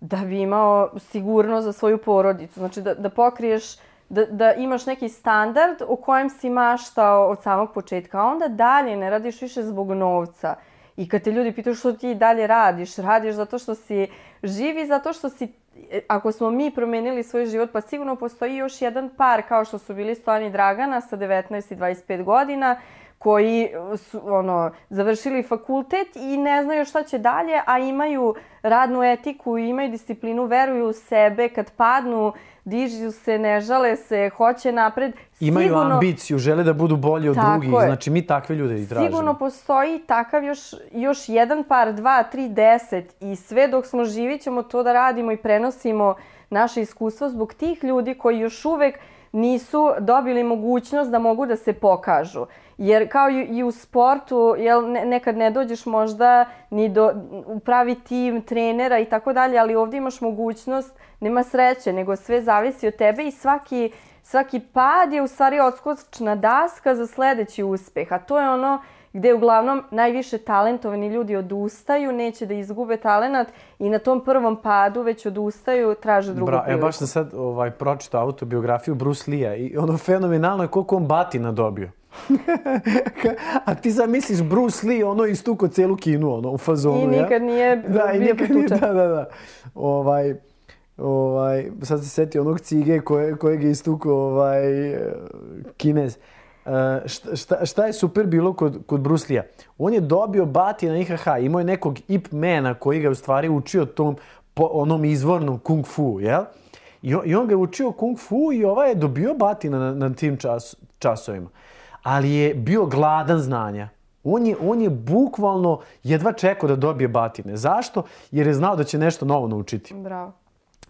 [0.00, 2.60] da bi imao sigurnost za svoju porodicu.
[2.60, 3.76] Znači da, da pokriješ,
[4.08, 8.96] da, da imaš neki standard o kojem si maštao od samog početka, a onda dalje
[8.96, 10.54] ne radiš više zbog novca.
[11.00, 14.08] I kad te ljudi pitaju što ti dalje radiš, radiš zato što si
[14.42, 15.48] živi, zato što si,
[15.90, 19.78] e, ako smo mi promenili svoj život, pa sigurno postoji još jedan par kao što
[19.78, 22.80] su bili Stojani i Dragana sa 19 i 25 godina,
[23.18, 29.58] koji su ono, završili fakultet i ne znaju šta će dalje, a imaju radnu etiku
[29.58, 32.32] imaju disciplinu, veruju u sebe, kad padnu,
[32.70, 35.12] dižu se, ne žale se, hoće napred.
[35.40, 37.70] Imaju sigurno, ambiciju, žele da budu bolji od drugih.
[37.72, 37.86] Je.
[37.86, 39.10] Znači, mi takve ljude i tražimo.
[39.10, 40.60] Sigurno postoji takav još,
[40.92, 45.32] još jedan par, dva, tri, deset i sve dok smo živi ćemo to da radimo
[45.32, 46.14] i prenosimo
[46.50, 48.98] naše iskustvo zbog tih ljudi koji još uvek
[49.32, 52.46] nisu dobili mogućnost da mogu da se pokažu.
[52.78, 57.12] Jer kao i u sportu, jel, nekad ne dođeš možda ni do
[57.46, 62.42] u pravi tim trenera i tako dalje, ali ovdje imaš mogućnost, nema sreće, nego sve
[62.42, 68.12] zavisi od tebe i svaki, svaki pad je u stvari odskočna daska za sledeći uspeh.
[68.12, 68.82] A to je ono
[69.12, 73.48] gde uglavnom najviše talentovani ljudi odustaju, neće da izgube talenat
[73.78, 76.80] i na tom prvom padu već odustaju, traže drugu Bra, priliku.
[76.80, 81.06] Ja baš sam sad ovaj, pročitao autobiografiju Bruce Lee-a i ono fenomenalno je koliko on
[81.06, 81.90] batina dobio.
[83.66, 87.42] A ti sad misliš Bruce Lee, ono istuko celu kinu, ono, u fazonu, I nikad
[87.42, 89.28] nije da, i nikad nije, da, da, da.
[89.74, 90.34] Ovaj,
[90.96, 94.62] ovaj, sad se setio onog cige koje, kojeg je istuko ovaj,
[95.76, 96.16] kinez.
[96.16, 96.22] Uh,
[97.06, 99.42] šta, šta, šta je super bilo kod, kod Bruce Lee-a?
[99.78, 103.48] On je dobio bati na IHH, imao je nekog Ip Mena koji ga u stvari
[103.48, 104.16] učio tom
[104.54, 106.44] po, onom izvornom kung fu, jel?
[107.02, 109.94] I on, I on ga je učio kung fu i ovaj je dobio batina na,
[109.94, 111.48] na tim čas, časovima
[112.02, 113.88] ali je bio gladan znanja.
[114.24, 117.56] On je, on je bukvalno jedva čekao da dobije batine.
[117.56, 118.02] Zašto?
[118.30, 119.94] Jer je znao da će nešto novo naučiti.
[119.94, 120.32] Bravo.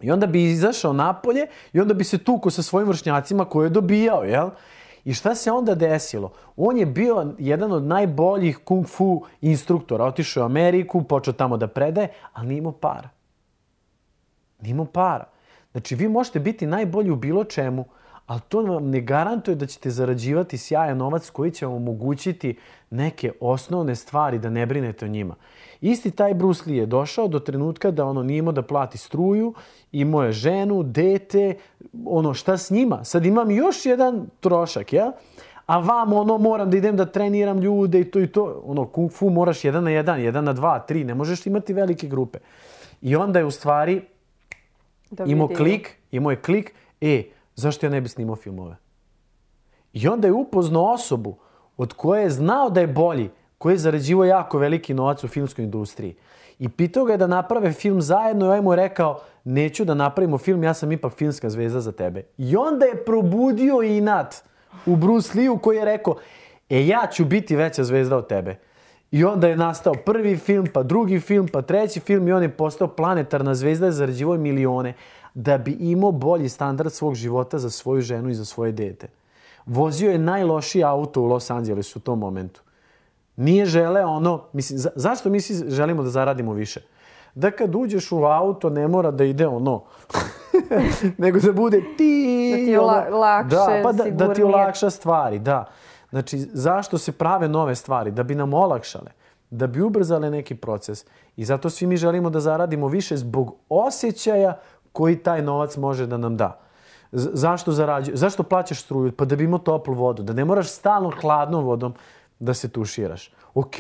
[0.01, 3.71] I onda bi izašao napolje i onda bi se tuko sa svojim vršnjacima koje je
[3.71, 4.51] dobijao, jel?
[5.05, 6.33] I šta se onda desilo?
[6.57, 10.05] On je bio jedan od najboljih kung fu instruktora.
[10.05, 13.09] Otišao u Ameriku, počeo tamo da predaje, ali nije imao para.
[14.61, 15.25] Nije imao para.
[15.73, 17.85] Znači, vi možete biti najbolji u bilo čemu,
[18.27, 22.59] ali to vam ne garantuje da ćete zarađivati sjajan novac koji će vam omogućiti
[22.91, 25.35] neke osnovne stvari da ne brinete o njima.
[25.81, 29.55] Isti taj Bruce Lee je došao do trenutka da ono nije imao da plati struju,
[29.93, 31.55] imao je ženu, dete,
[32.05, 33.05] ono šta s njima.
[33.05, 35.13] Sad imam još jedan trošak, ja?
[35.67, 38.63] A vam ono moram da idem da treniram ljude i to i to.
[38.65, 42.07] Ono kung fu moraš jedan na jedan, jedan na dva, tri, ne možeš imati velike
[42.07, 42.39] grupe.
[43.03, 44.03] I onda je u stvari
[45.11, 47.23] da imao klik, imao je klik, e,
[47.55, 48.77] zašto ja ne bi snimao filmove?
[49.93, 51.37] I onda je upoznao osobu
[51.77, 53.31] od koje je znao da je bolji,
[53.61, 56.15] koji je zarađivo jako veliki novac u filmskoj industriji.
[56.59, 59.95] I pitao ga je da naprave film zajedno i ovaj mu je rekao neću da
[59.95, 62.23] napravimo film, ja sam ipak filmska zvezda za tebe.
[62.39, 64.35] I onda je probudio inat
[64.87, 66.17] u Bruce Lee-u koji je rekao
[66.71, 68.57] e ja ću biti veća zvezda od tebe.
[69.11, 72.57] I onda je nastao prvi film, pa drugi film, pa treći film i on je
[72.57, 74.95] postao planetarna zvezda i zarađivo milione
[75.35, 79.09] da bi imao bolji standard svog života za svoju ženu i za svoje dete.
[79.67, 82.61] Vozio je najlošiji auto u Los Angelesu u tom momentu.
[83.41, 86.81] Nije žele ono, mislim, za, zašto mi si želimo da zaradimo više?
[87.35, 89.85] Da kad uđeš u auto ne mora da ide ono,
[91.19, 92.55] nego da bude ti...
[92.57, 95.65] Da ti ono, lakše, da, pa da, da ti olakša stvari, da.
[96.11, 98.11] Znači, zašto se prave nove stvari?
[98.11, 99.11] Da bi nam olakšale,
[99.51, 101.05] da bi ubrzale neki proces.
[101.37, 104.59] I zato svi mi želimo da zaradimo više zbog osjećaja
[104.93, 106.59] koji taj novac može da nam da.
[107.13, 108.19] Z zašto zarađuješ?
[108.19, 109.13] Zašto plaćaš struju?
[109.13, 111.95] Pa da bi imao toplu vodu, da ne moraš stalno hladnom vodom
[112.41, 113.31] da se tuširaš.
[113.55, 113.75] Ok,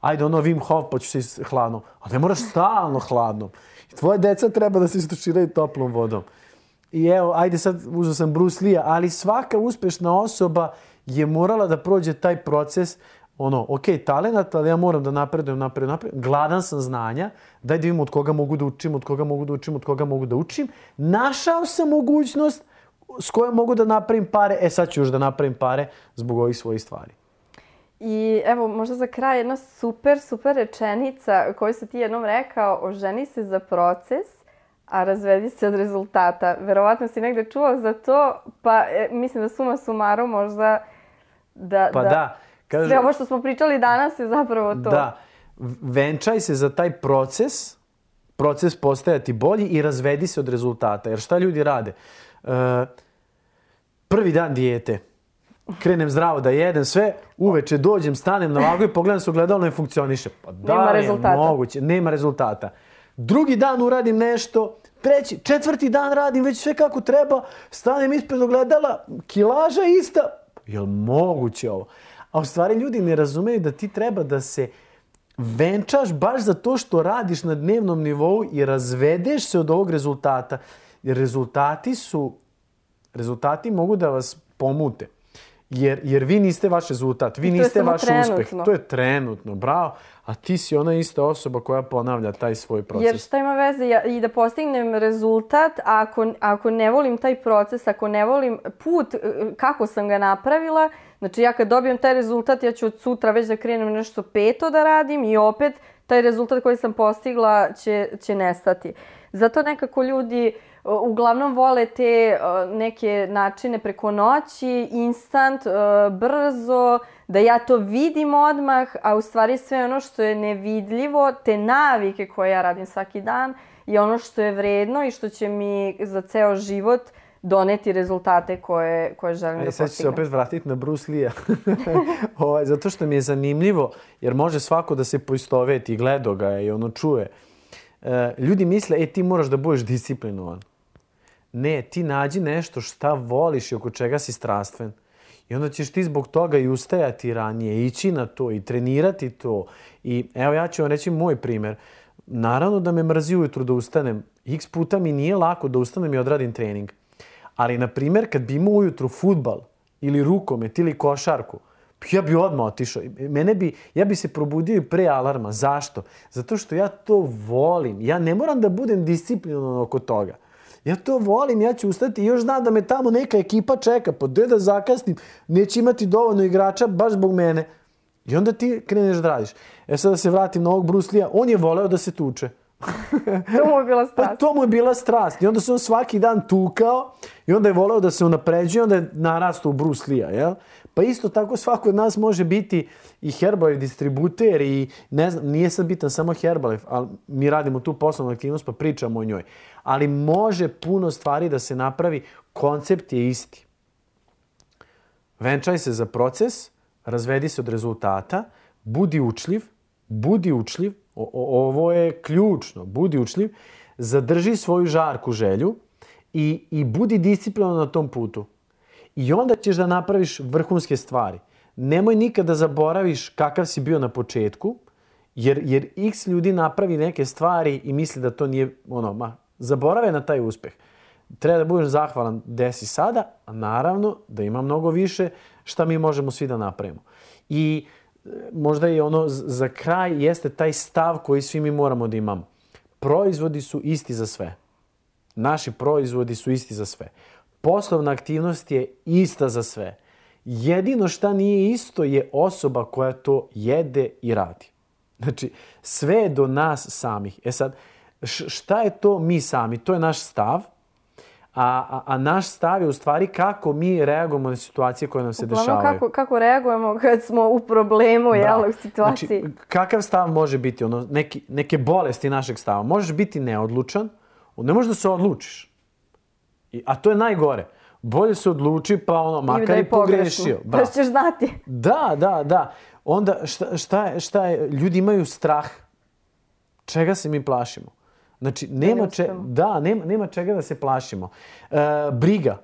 [0.00, 3.50] ajde ono Wim Hof pa ću se hladnom, ali ne moraš stalno hladnom.
[3.92, 6.22] I tvoje deca treba da se istuširaju toplom vodom.
[6.92, 10.72] I evo, ajde sad uzeo sam Bruce Lee, ali svaka uspešna osoba
[11.06, 12.98] je morala da prođe taj proces
[13.38, 16.22] ono, ok, talent, ali ja moram da napredujem, napredujem, napredujem.
[16.22, 17.30] Gladan sam znanja,
[17.62, 20.04] daj da vidim od koga mogu da učim, od koga mogu da učim, od koga
[20.04, 20.68] mogu da učim.
[20.96, 22.64] Našao sam mogućnost
[23.20, 26.56] s kojom mogu da napravim pare, e sad ću još da napravim pare zbog ovih
[26.56, 27.12] svojih stvari.
[28.00, 33.26] I evo, možda za kraj jedna super, super rečenica koju si ti jednom rekao, oženi
[33.26, 34.26] se za proces,
[34.86, 36.56] a razvedi se od rezultata.
[36.60, 40.84] Verovatno si negde čuo za to, pa e, mislim da suma sumaru možda
[41.54, 41.90] da...
[41.92, 42.36] Pa da, da
[42.68, 44.90] Kaže, Sve ovo što smo pričali danas je zapravo to.
[44.90, 45.18] Da.
[45.80, 47.76] Venčaj se za taj proces,
[48.36, 51.10] proces postajati bolji i razvedi se od rezultata.
[51.10, 51.92] Jer šta ljudi rade?
[52.42, 52.50] Uh,
[54.08, 54.98] prvi dan dijete.
[55.78, 59.70] Krenem zdravo da jedem sve, uveče dođem, stanem na vagu i pogledam se ogledalo ne
[59.70, 60.28] funkcioniše.
[60.42, 61.36] Pa da nema rezultata.
[61.36, 62.70] moguće, nema rezultata.
[63.16, 69.04] Drugi dan uradim nešto, treći, četvrti dan radim već sve kako treba, stanem ispred ogledala,
[69.26, 70.20] kilaža ista.
[70.66, 71.86] Je moguće ovo?
[72.30, 74.68] A u stvari ljudi ne razumeju da ti treba da se
[75.36, 80.58] venčaš baš za to što radiš na dnevnom nivou i razvedeš se od ovog rezultata.
[81.02, 82.32] Jer rezultati su,
[83.14, 85.15] rezultati mogu da vas pomute.
[85.70, 88.34] Jer, jer vi niste vaš rezultat, vi niste vaš trenutno.
[88.34, 88.64] uspeh.
[88.64, 89.94] To je trenutno, bravo.
[90.24, 93.06] A ti si ona ista osoba koja ponavlja taj svoj proces.
[93.06, 97.86] Jer šta ima veze ja, i da postignem rezultat, ako, ako ne volim taj proces,
[97.88, 99.18] ako ne volim put e,
[99.56, 100.88] kako sam ga napravila,
[101.18, 104.70] znači ja kad dobijem taj rezultat, ja ću od sutra već da krenem nešto peto
[104.70, 105.74] da radim i opet
[106.06, 108.92] taj rezultat koji sam postigla će, će nestati.
[109.32, 112.38] Zato nekako ljudi uh, uglavnom vole te
[112.72, 115.62] neke načine preko noći, instant,
[116.10, 121.58] brzo, da ja to vidim odmah, a u stvari sve ono što je nevidljivo, te
[121.58, 123.54] navike koje ja radim svaki dan,
[123.86, 127.00] je ono što je vredno i što će mi za ceo život
[127.42, 130.14] doneti rezultate koje, koje želim E, da sad ću se postignem.
[130.14, 131.30] opet vratiti na Bruce Lee-a.
[132.44, 136.48] ovaj, zato što mi je zanimljivo, jer može svako da se poistoveti i gleda ga
[136.48, 137.26] je i ono čuje.
[138.02, 140.60] E, ljudi misle, e, ti moraš da budeš disciplinovan.
[141.58, 144.92] Ne, ti nađi nešto šta voliš i oko čega si strastven.
[145.48, 149.66] I onda ćeš ti zbog toga i ustajati ranije, ići na to i trenirati to.
[150.04, 151.76] I evo ja ću vam reći moj primer.
[152.26, 154.22] Naravno da me mrzi ujutru da ustanem.
[154.44, 156.92] X puta mi nije lako da ustanem i odradim trening.
[157.56, 159.60] Ali, na primjer, kad bi imao ujutru futbal
[160.00, 161.60] ili rukomet ili košarku,
[162.12, 163.02] ja bi odmah otišao.
[163.18, 165.52] Mene bi, ja bi se probudio i pre alarma.
[165.52, 166.02] Zašto?
[166.30, 167.16] Zato što ja to
[167.48, 168.00] volim.
[168.00, 170.36] Ja ne moram da budem disciplinovan oko toga.
[170.86, 174.12] Ja to volim, ja ću ustati i još znam da me tamo neka ekipa čeka.
[174.12, 175.16] Pa gde da zakasnim?
[175.48, 177.68] Neće imati dovoljno igrača baš zbog mene.
[178.26, 179.50] I onda ti kreneš da radiš.
[179.86, 181.28] E sad da se vratim na ovog Bruce Lee-a.
[181.32, 182.48] On je voleo da se tuče.
[183.56, 184.40] To mu je bila Pa strast.
[184.40, 185.42] to mu je bila strast.
[185.42, 187.12] I onda se on svaki dan tukao
[187.46, 190.54] i onda je voleo da se unapređuje, onda je narastao u Bruce Lee-a, jel?
[190.96, 192.88] Pa isto tako svako od nas može biti
[193.20, 197.92] i Herbalife distributer i ne znam, nije sad bitan samo Herbalife, ali mi radimo tu
[197.92, 199.42] poslovnu aktivnost pa pričamo o njoj.
[199.82, 202.22] Ali može puno stvari da se napravi,
[202.52, 203.66] koncept je isti.
[205.40, 206.70] Venčaj se za proces,
[207.04, 208.44] razvedi se od rezultata,
[208.84, 209.64] budi učljiv,
[210.08, 213.54] budi učljiv, o, o, ovo je ključno, budi učljiv,
[213.98, 215.76] zadrži svoju žarku želju
[216.32, 218.46] i, i budi disciplinovan na tom putu.
[219.16, 221.38] I onda ćeš da napraviš vrhunske stvari.
[221.76, 224.76] Nemoj nikada da zaboraviš kakav si bio na početku,
[225.34, 230.12] jer, jer x ljudi napravi neke stvari i misli da to nije, ono, ma, zaborave
[230.12, 230.72] na taj uspeh.
[231.38, 235.28] Treba da budeš zahvalan gde si sada, a naravno da ima mnogo više
[235.64, 237.00] šta mi možemo svi da napravimo.
[237.48, 237.86] I
[238.24, 242.48] e, možda je ono za kraj jeste taj stav koji svi mi moramo da imamo.
[243.00, 244.56] Proizvodi su isti za sve.
[245.34, 247.08] Naši proizvodi su isti za sve.
[247.66, 249.96] Poslovna aktivnost je ista za sve.
[250.44, 254.66] Jedino šta nije isto je osoba koja to jede i radi.
[255.18, 255.52] Znači,
[255.82, 257.40] sve je do nas samih.
[257.44, 257.76] E sad,
[258.22, 259.78] šta je to mi sami?
[259.78, 260.60] To je naš stav,
[261.54, 265.32] a, a, a naš stav je u stvari kako mi reagujemo na situacije koje nam
[265.32, 266.00] se Uglavnom, dešavaju.
[266.00, 269.40] kako, kako reagujemo kad smo u problemu, jel, u situaciji.
[269.40, 270.84] Znači, kakav stav može biti?
[270.84, 272.82] Ono, neki, neke bolesti našeg stava.
[272.82, 274.08] Možeš biti neodlučan,
[274.56, 275.75] ne možeš da se odlučiš.
[276.76, 277.66] I, a to je najgore.
[278.02, 280.56] Bolje se odluči, pa ono, makar da i pogrešio.
[280.56, 280.70] pogrešno.
[280.70, 281.52] Pa ćeš znati.
[281.66, 282.72] Da, da, da.
[283.04, 284.68] Onda šta, šta, je, šta je?
[284.68, 285.70] Ljudi imaju strah.
[286.84, 287.86] Čega se mi plašimo?
[288.40, 291.30] Znači, nema, ne če, da, nema, nema čega da se plašimo.
[291.70, 291.76] E,
[292.12, 292.62] briga.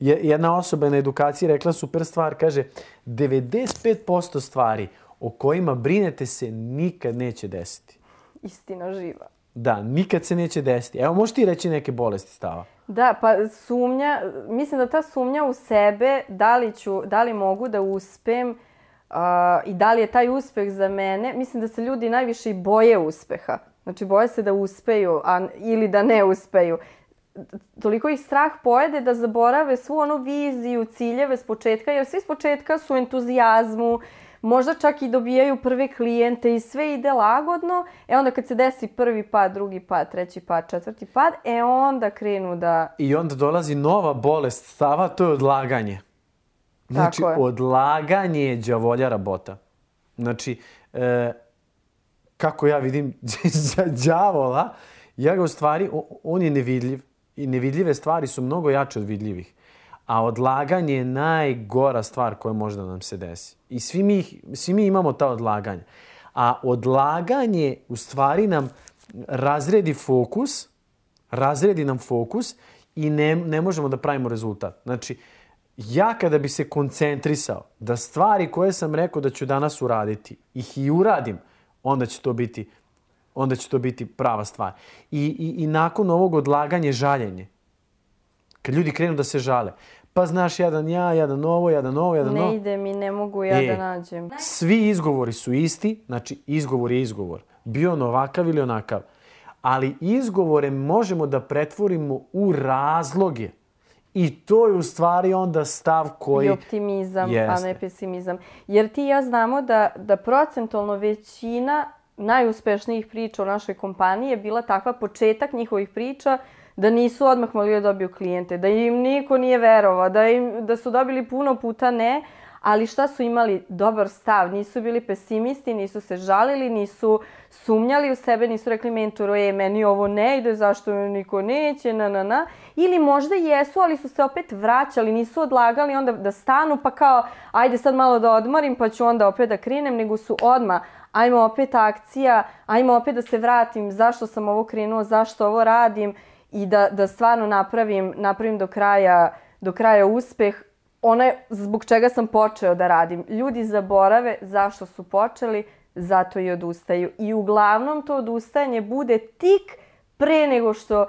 [0.00, 2.64] Je, jedna osoba na edukaciji rekla super stvar, kaže
[3.06, 4.88] 95% stvari
[5.20, 7.98] o kojima brinete se nikad neće desiti.
[8.42, 9.26] Istina živa.
[9.54, 10.98] Da, nikad se neće desiti.
[10.98, 12.64] Evo, možeš ti reći neke bolesti stava?
[12.86, 17.68] Da, pa sumnja, mislim da ta sumnja u sebe, da li, ću, da li mogu
[17.68, 19.16] da uspem uh,
[19.66, 22.98] i da li je taj uspeh za mene, mislim da se ljudi najviše i boje
[22.98, 23.58] uspeha.
[23.82, 26.78] Znači, boje se da uspeju a, ili da ne uspeju.
[27.82, 32.26] Toliko ih strah pojede da zaborave svu onu viziju, ciljeve s početka, jer svi s
[32.26, 34.00] početka su entuzijazmu,
[34.44, 37.86] možda čak i dobijaju prve klijente i sve ide lagodno.
[38.08, 42.10] E onda kad se desi prvi pad, drugi pad, treći pad, četvrti pad, e onda
[42.10, 42.94] krenu da...
[42.98, 46.00] I onda dolazi nova bolest stava, to je odlaganje.
[46.88, 47.36] Znači, Tako je.
[47.38, 49.56] odlaganje je đavolja rabota.
[50.16, 50.60] Znači,
[50.92, 51.32] e,
[52.36, 53.14] kako ja vidim
[54.06, 54.74] đavola,
[55.16, 55.90] ja ga u stvari,
[56.22, 57.02] on je nevidljiv.
[57.36, 59.53] I nevidljive stvari su mnogo jače od vidljivih.
[60.06, 63.56] A odlaganje je najgora stvar koja može da nam se desi.
[63.68, 64.24] I svi mi,
[64.54, 65.82] svi mi imamo ta odlaganja.
[66.34, 68.70] A odlaganje u stvari nam
[69.28, 70.68] razredi fokus,
[71.30, 72.54] razredi nam fokus
[72.94, 74.80] i ne, ne možemo da pravimo rezultat.
[74.84, 75.18] Znači,
[75.76, 80.78] ja kada bi se koncentrisao da stvari koje sam rekao da ću danas uraditi, ih
[80.78, 81.38] i uradim,
[81.82, 82.70] onda će to biti,
[83.34, 84.72] onda će to biti prava stvar.
[85.10, 87.48] I, i, I nakon ovog odlaganja je žaljenje.
[88.64, 89.72] Kad ljudi krenu da se žale.
[90.12, 92.48] pa znaš jedan ja, jedan ovo, jedan ovo, jedan ovo.
[92.50, 93.66] Ne ide mi, ne mogu ja E.
[93.66, 94.30] da nađem.
[94.38, 97.42] Svi izgovori su isti, znači izgovor je izgovor.
[97.64, 99.00] Bio on ovakav ili onakav.
[99.62, 103.48] Ali izgovore možemo da pretvorimo u razloge.
[104.14, 106.46] I to je u stvari onda stav koji...
[106.46, 107.66] I optimizam, a Jeste.
[107.66, 108.38] ne pesimizam.
[108.66, 111.84] Jer ti i ja znamo da, da procentualno većina
[112.16, 116.38] najuspešnijih priča u našoj kompaniji je bila takva početak njihovih priča
[116.76, 120.76] da nisu odmah mogli da dobiju klijente, da im niko nije verovao, da, im, da
[120.76, 122.22] su dobili puno puta ne,
[122.60, 123.64] ali šta su imali?
[123.68, 127.20] Dobar stav, nisu bili pesimisti, nisu se žalili, nisu
[127.50, 132.08] sumnjali u sebe, nisu rekli mentoru, e, meni ovo ne ide, zašto niko neće, na,
[132.08, 132.46] na, na.
[132.76, 137.26] Ili možda jesu, ali su se opet vraćali, nisu odlagali onda da stanu, pa kao,
[137.52, 140.80] ajde sad malo da odmorim, pa ću onda opet da krinem, nego su odma
[141.12, 146.14] ajmo opet akcija, ajmo opet da se vratim, zašto sam ovo krenuo, zašto ovo radim
[146.54, 150.62] i da, da stvarno napravim, napravim do kraja, do kraja uspeh,
[151.02, 153.24] onaj zbog čega sam počeo da radim.
[153.28, 157.10] Ljudi zaborave zašto su počeli, zato i odustaju.
[157.18, 159.62] I uglavnom to odustajanje bude tik
[160.16, 161.06] pre nego što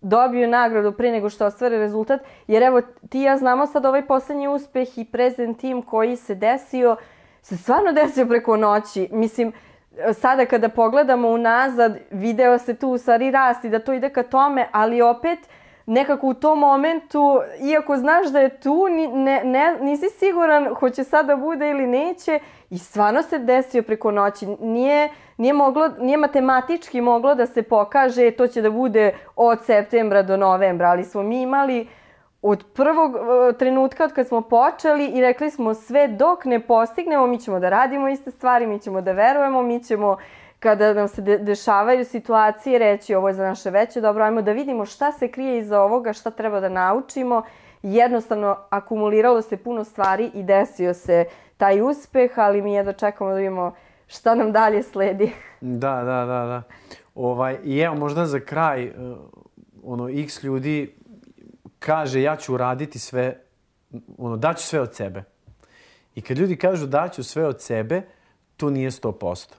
[0.00, 2.20] dobiju nagradu, pre nego što ostvare rezultat.
[2.46, 6.96] Jer evo, ti ja znamo sad ovaj poslednji uspeh i prezent tim koji se desio,
[7.42, 9.08] se stvarno desio preko noći.
[9.12, 9.52] Mislim,
[10.20, 14.68] sada kada pogledamo unazad, video se tu u stvari rasti, da to ide ka tome,
[14.72, 15.38] ali opet
[15.86, 21.04] nekako u tom momentu, iako znaš da je tu, ni, ne, ne, nisi siguran hoće
[21.04, 22.38] sada bude ili neće
[22.70, 24.46] i stvarno se desio preko noći.
[24.60, 30.22] Nije, nije, moglo, nije matematički moglo da se pokaže to će da bude od septembra
[30.22, 31.88] do novembra, ali smo mi imali
[32.42, 37.26] od prvog e, trenutka od kad smo počeli i rekli smo sve dok ne postignemo,
[37.26, 40.16] mi ćemo da radimo iste stvari, mi ćemo da verujemo, mi ćemo
[40.58, 44.52] kada nam se de dešavaju situacije reći ovo je za naše veće dobro, ajmo da
[44.52, 47.42] vidimo šta se krije iza ovoga, šta treba da naučimo.
[47.82, 51.24] Jednostavno, akumuliralo se puno stvari i desio se
[51.56, 53.72] taj uspeh, ali mi jedno čekamo da vidimo
[54.06, 55.32] šta nam dalje sledi.
[55.60, 56.62] Da, da, da, da.
[57.14, 58.92] Ovaj, I evo, možda za kraj, eh,
[59.84, 60.94] ono, x ljudi
[61.78, 63.40] kaže ja ću uraditi sve,
[64.18, 65.24] ono, daću sve od sebe.
[66.14, 68.02] I kad ljudi kažu daću sve od sebe,
[68.56, 69.52] to nije 100%.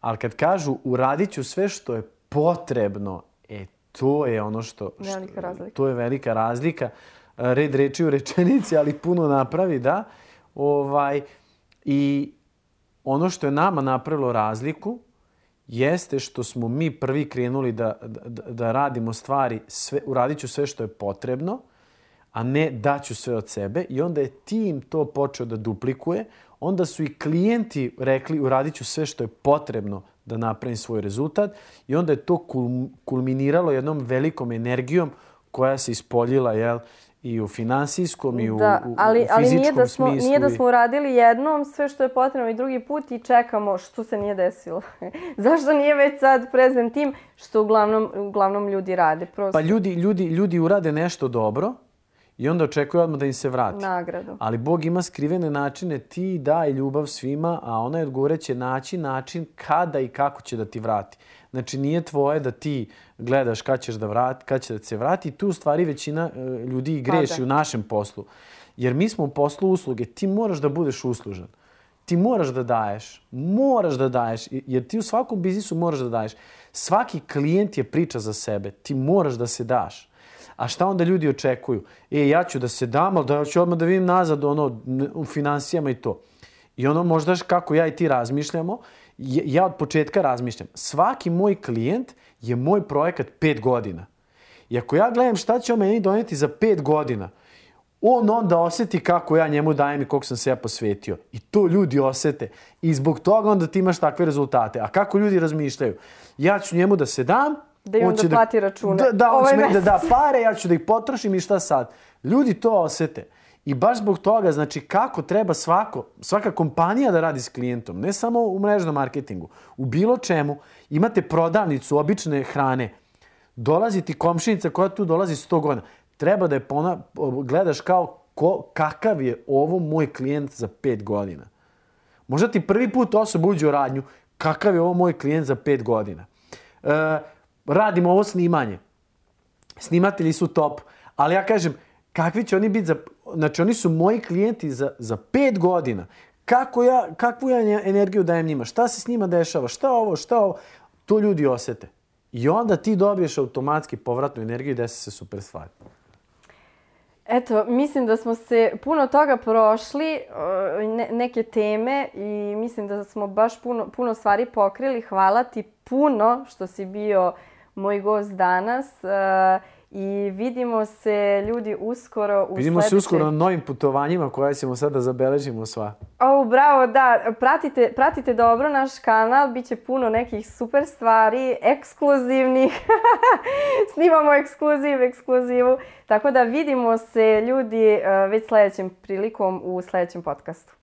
[0.00, 4.90] Ali kad kažu uradit ću sve što je potrebno, e, to je ono što...
[5.00, 5.74] što Velika razlika.
[5.74, 6.90] To je velika razlika.
[7.36, 10.04] Red reči u rečenici, ali puno napravi, da.
[10.54, 11.20] Ovaj,
[11.84, 12.32] I
[13.04, 14.98] ono što je nama napravilo razliku
[15.68, 20.66] jeste što smo mi prvi krenuli da, da, da radimo stvari, sve, uradit ću sve
[20.66, 21.60] što je potrebno,
[22.32, 23.84] a ne daću sve od sebe.
[23.88, 26.24] I onda je tim to počeo da duplikuje.
[26.60, 31.50] Onda su i klijenti rekli uradit ću sve što je potrebno da napravim svoj rezultat.
[31.88, 35.10] I onda je to kul- kulminiralo jednom velikom energijom
[35.50, 36.78] koja se ispoljila jel,
[37.22, 40.28] i u finansijskom i u, da, u, u ali, ali fizičkom nije da, smo, smislu.
[40.28, 44.04] nije da smo uradili jednom sve što je potrebno i drugi put i čekamo što
[44.04, 44.82] se nije desilo.
[45.36, 49.26] Zašto nije već sad prezent tim što uglavnom, uglavnom ljudi rade?
[49.26, 51.74] Prosto Pa ljudi, ljudi, ljudi urade nešto dobro
[52.38, 53.82] i onda očekuju odmah da im se vrati.
[53.84, 54.36] nagradu.
[54.38, 59.46] Ali Bog ima skrivene načine, ti daj ljubav svima, a onaj odgovore će naći način
[59.54, 61.18] kada i kako će da ti vrati.
[61.50, 62.88] Znači nije tvoje da ti
[63.18, 65.30] gledaš kad ćeš da vrati, kad će da se vrati.
[65.30, 68.24] Tu u stvari većina e, ljudi i greši u našem poslu.
[68.76, 71.48] Jer mi smo u poslu usluge, ti moraš da budeš uslužan.
[72.04, 76.32] Ti moraš da daješ, moraš da daješ, jer ti u svakom biznisu moraš da daješ.
[76.72, 80.08] Svaki klijent je priča za sebe, ti moraš da se daš.
[80.56, 81.84] A šta onda ljudi očekuju?
[82.10, 84.80] E, ja ću da se dam, ali da ću odmah da vidim nazad ono,
[85.14, 86.20] u financijama i to.
[86.76, 88.78] I ono možda kako ja i ti razmišljamo,
[89.18, 90.68] ja od početka razmišljam.
[90.74, 94.06] Svaki moj klijent je moj projekat pet godina.
[94.70, 97.30] I ako ja gledam šta će on meni doneti za pet godina,
[98.00, 101.16] on onda oseti kako ja njemu dajem i koliko sam se ja posvetio.
[101.32, 102.48] I to ljudi osete.
[102.82, 104.80] I zbog toga onda ti imaš takve rezultate.
[104.80, 105.96] A kako ljudi razmišljaju?
[106.38, 107.54] Ja ću njemu da se dam,
[107.84, 110.54] Da on će da plati račune Da, da, on ovaj će da da pare, ja
[110.54, 111.90] ću da ih potrošim i šta sad?
[112.24, 113.24] Ljudi to osete.
[113.68, 118.12] I baš zbog toga, znači kako treba svako, svaka kompanija da radi s klijentom, ne
[118.12, 120.56] samo u mrežnom marketingu, u bilo čemu,
[120.90, 122.94] imate prodavnicu obične hrane,
[123.56, 126.98] dolazi ti komšinica koja tu dolazi 100 godina, treba da je pona,
[127.44, 131.44] gledaš kao ko, kakav je ovo moj klijent za 5 godina.
[132.28, 134.02] Možda ti prvi put osoba uđe u radnju,
[134.38, 136.26] kakav je ovo moj klijent za 5 godina.
[136.82, 137.18] E,
[137.66, 138.78] radimo ovo snimanje.
[139.78, 140.80] Snimatelji su top.
[141.16, 141.74] Ali ja kažem,
[142.12, 142.96] kakvi će oni biti za...
[143.34, 146.06] Znači, oni su moji klijenti za, za pet godina.
[146.44, 148.64] Kako ja, kakvu ja energiju dajem njima?
[148.64, 149.68] Šta se s njima dešava?
[149.68, 150.16] Šta ovo?
[150.16, 150.58] Šta ovo?
[151.04, 151.88] To ljudi osete.
[152.32, 155.70] I onda ti dobiješ automatski povratnu energiju i desi se super stvari.
[157.26, 160.20] Eto, mislim da smo se puno toga prošli,
[160.96, 165.00] ne, neke teme i mislim da smo baš puno, puno stvari pokrili.
[165.00, 167.32] Hvala ti puno što si bio
[167.74, 168.86] moj gost danas.
[169.02, 172.90] Uh, I vidimo se ljudi uskoro u Vidimo sledećem...
[172.90, 175.94] se uskoro na novim putovanjima koja ćemo sad da zabeležimo sva.
[176.20, 177.34] O, bravo, da.
[177.40, 182.72] Pratite, pratite dobro naš kanal, bit će puno nekih super stvari, ekskluzivnih.
[183.94, 185.78] Snimamo ekskluziv, ekskluzivu.
[186.06, 190.72] Tako da vidimo se ljudi eh, već sledećem prilikom u sledećem podcastu.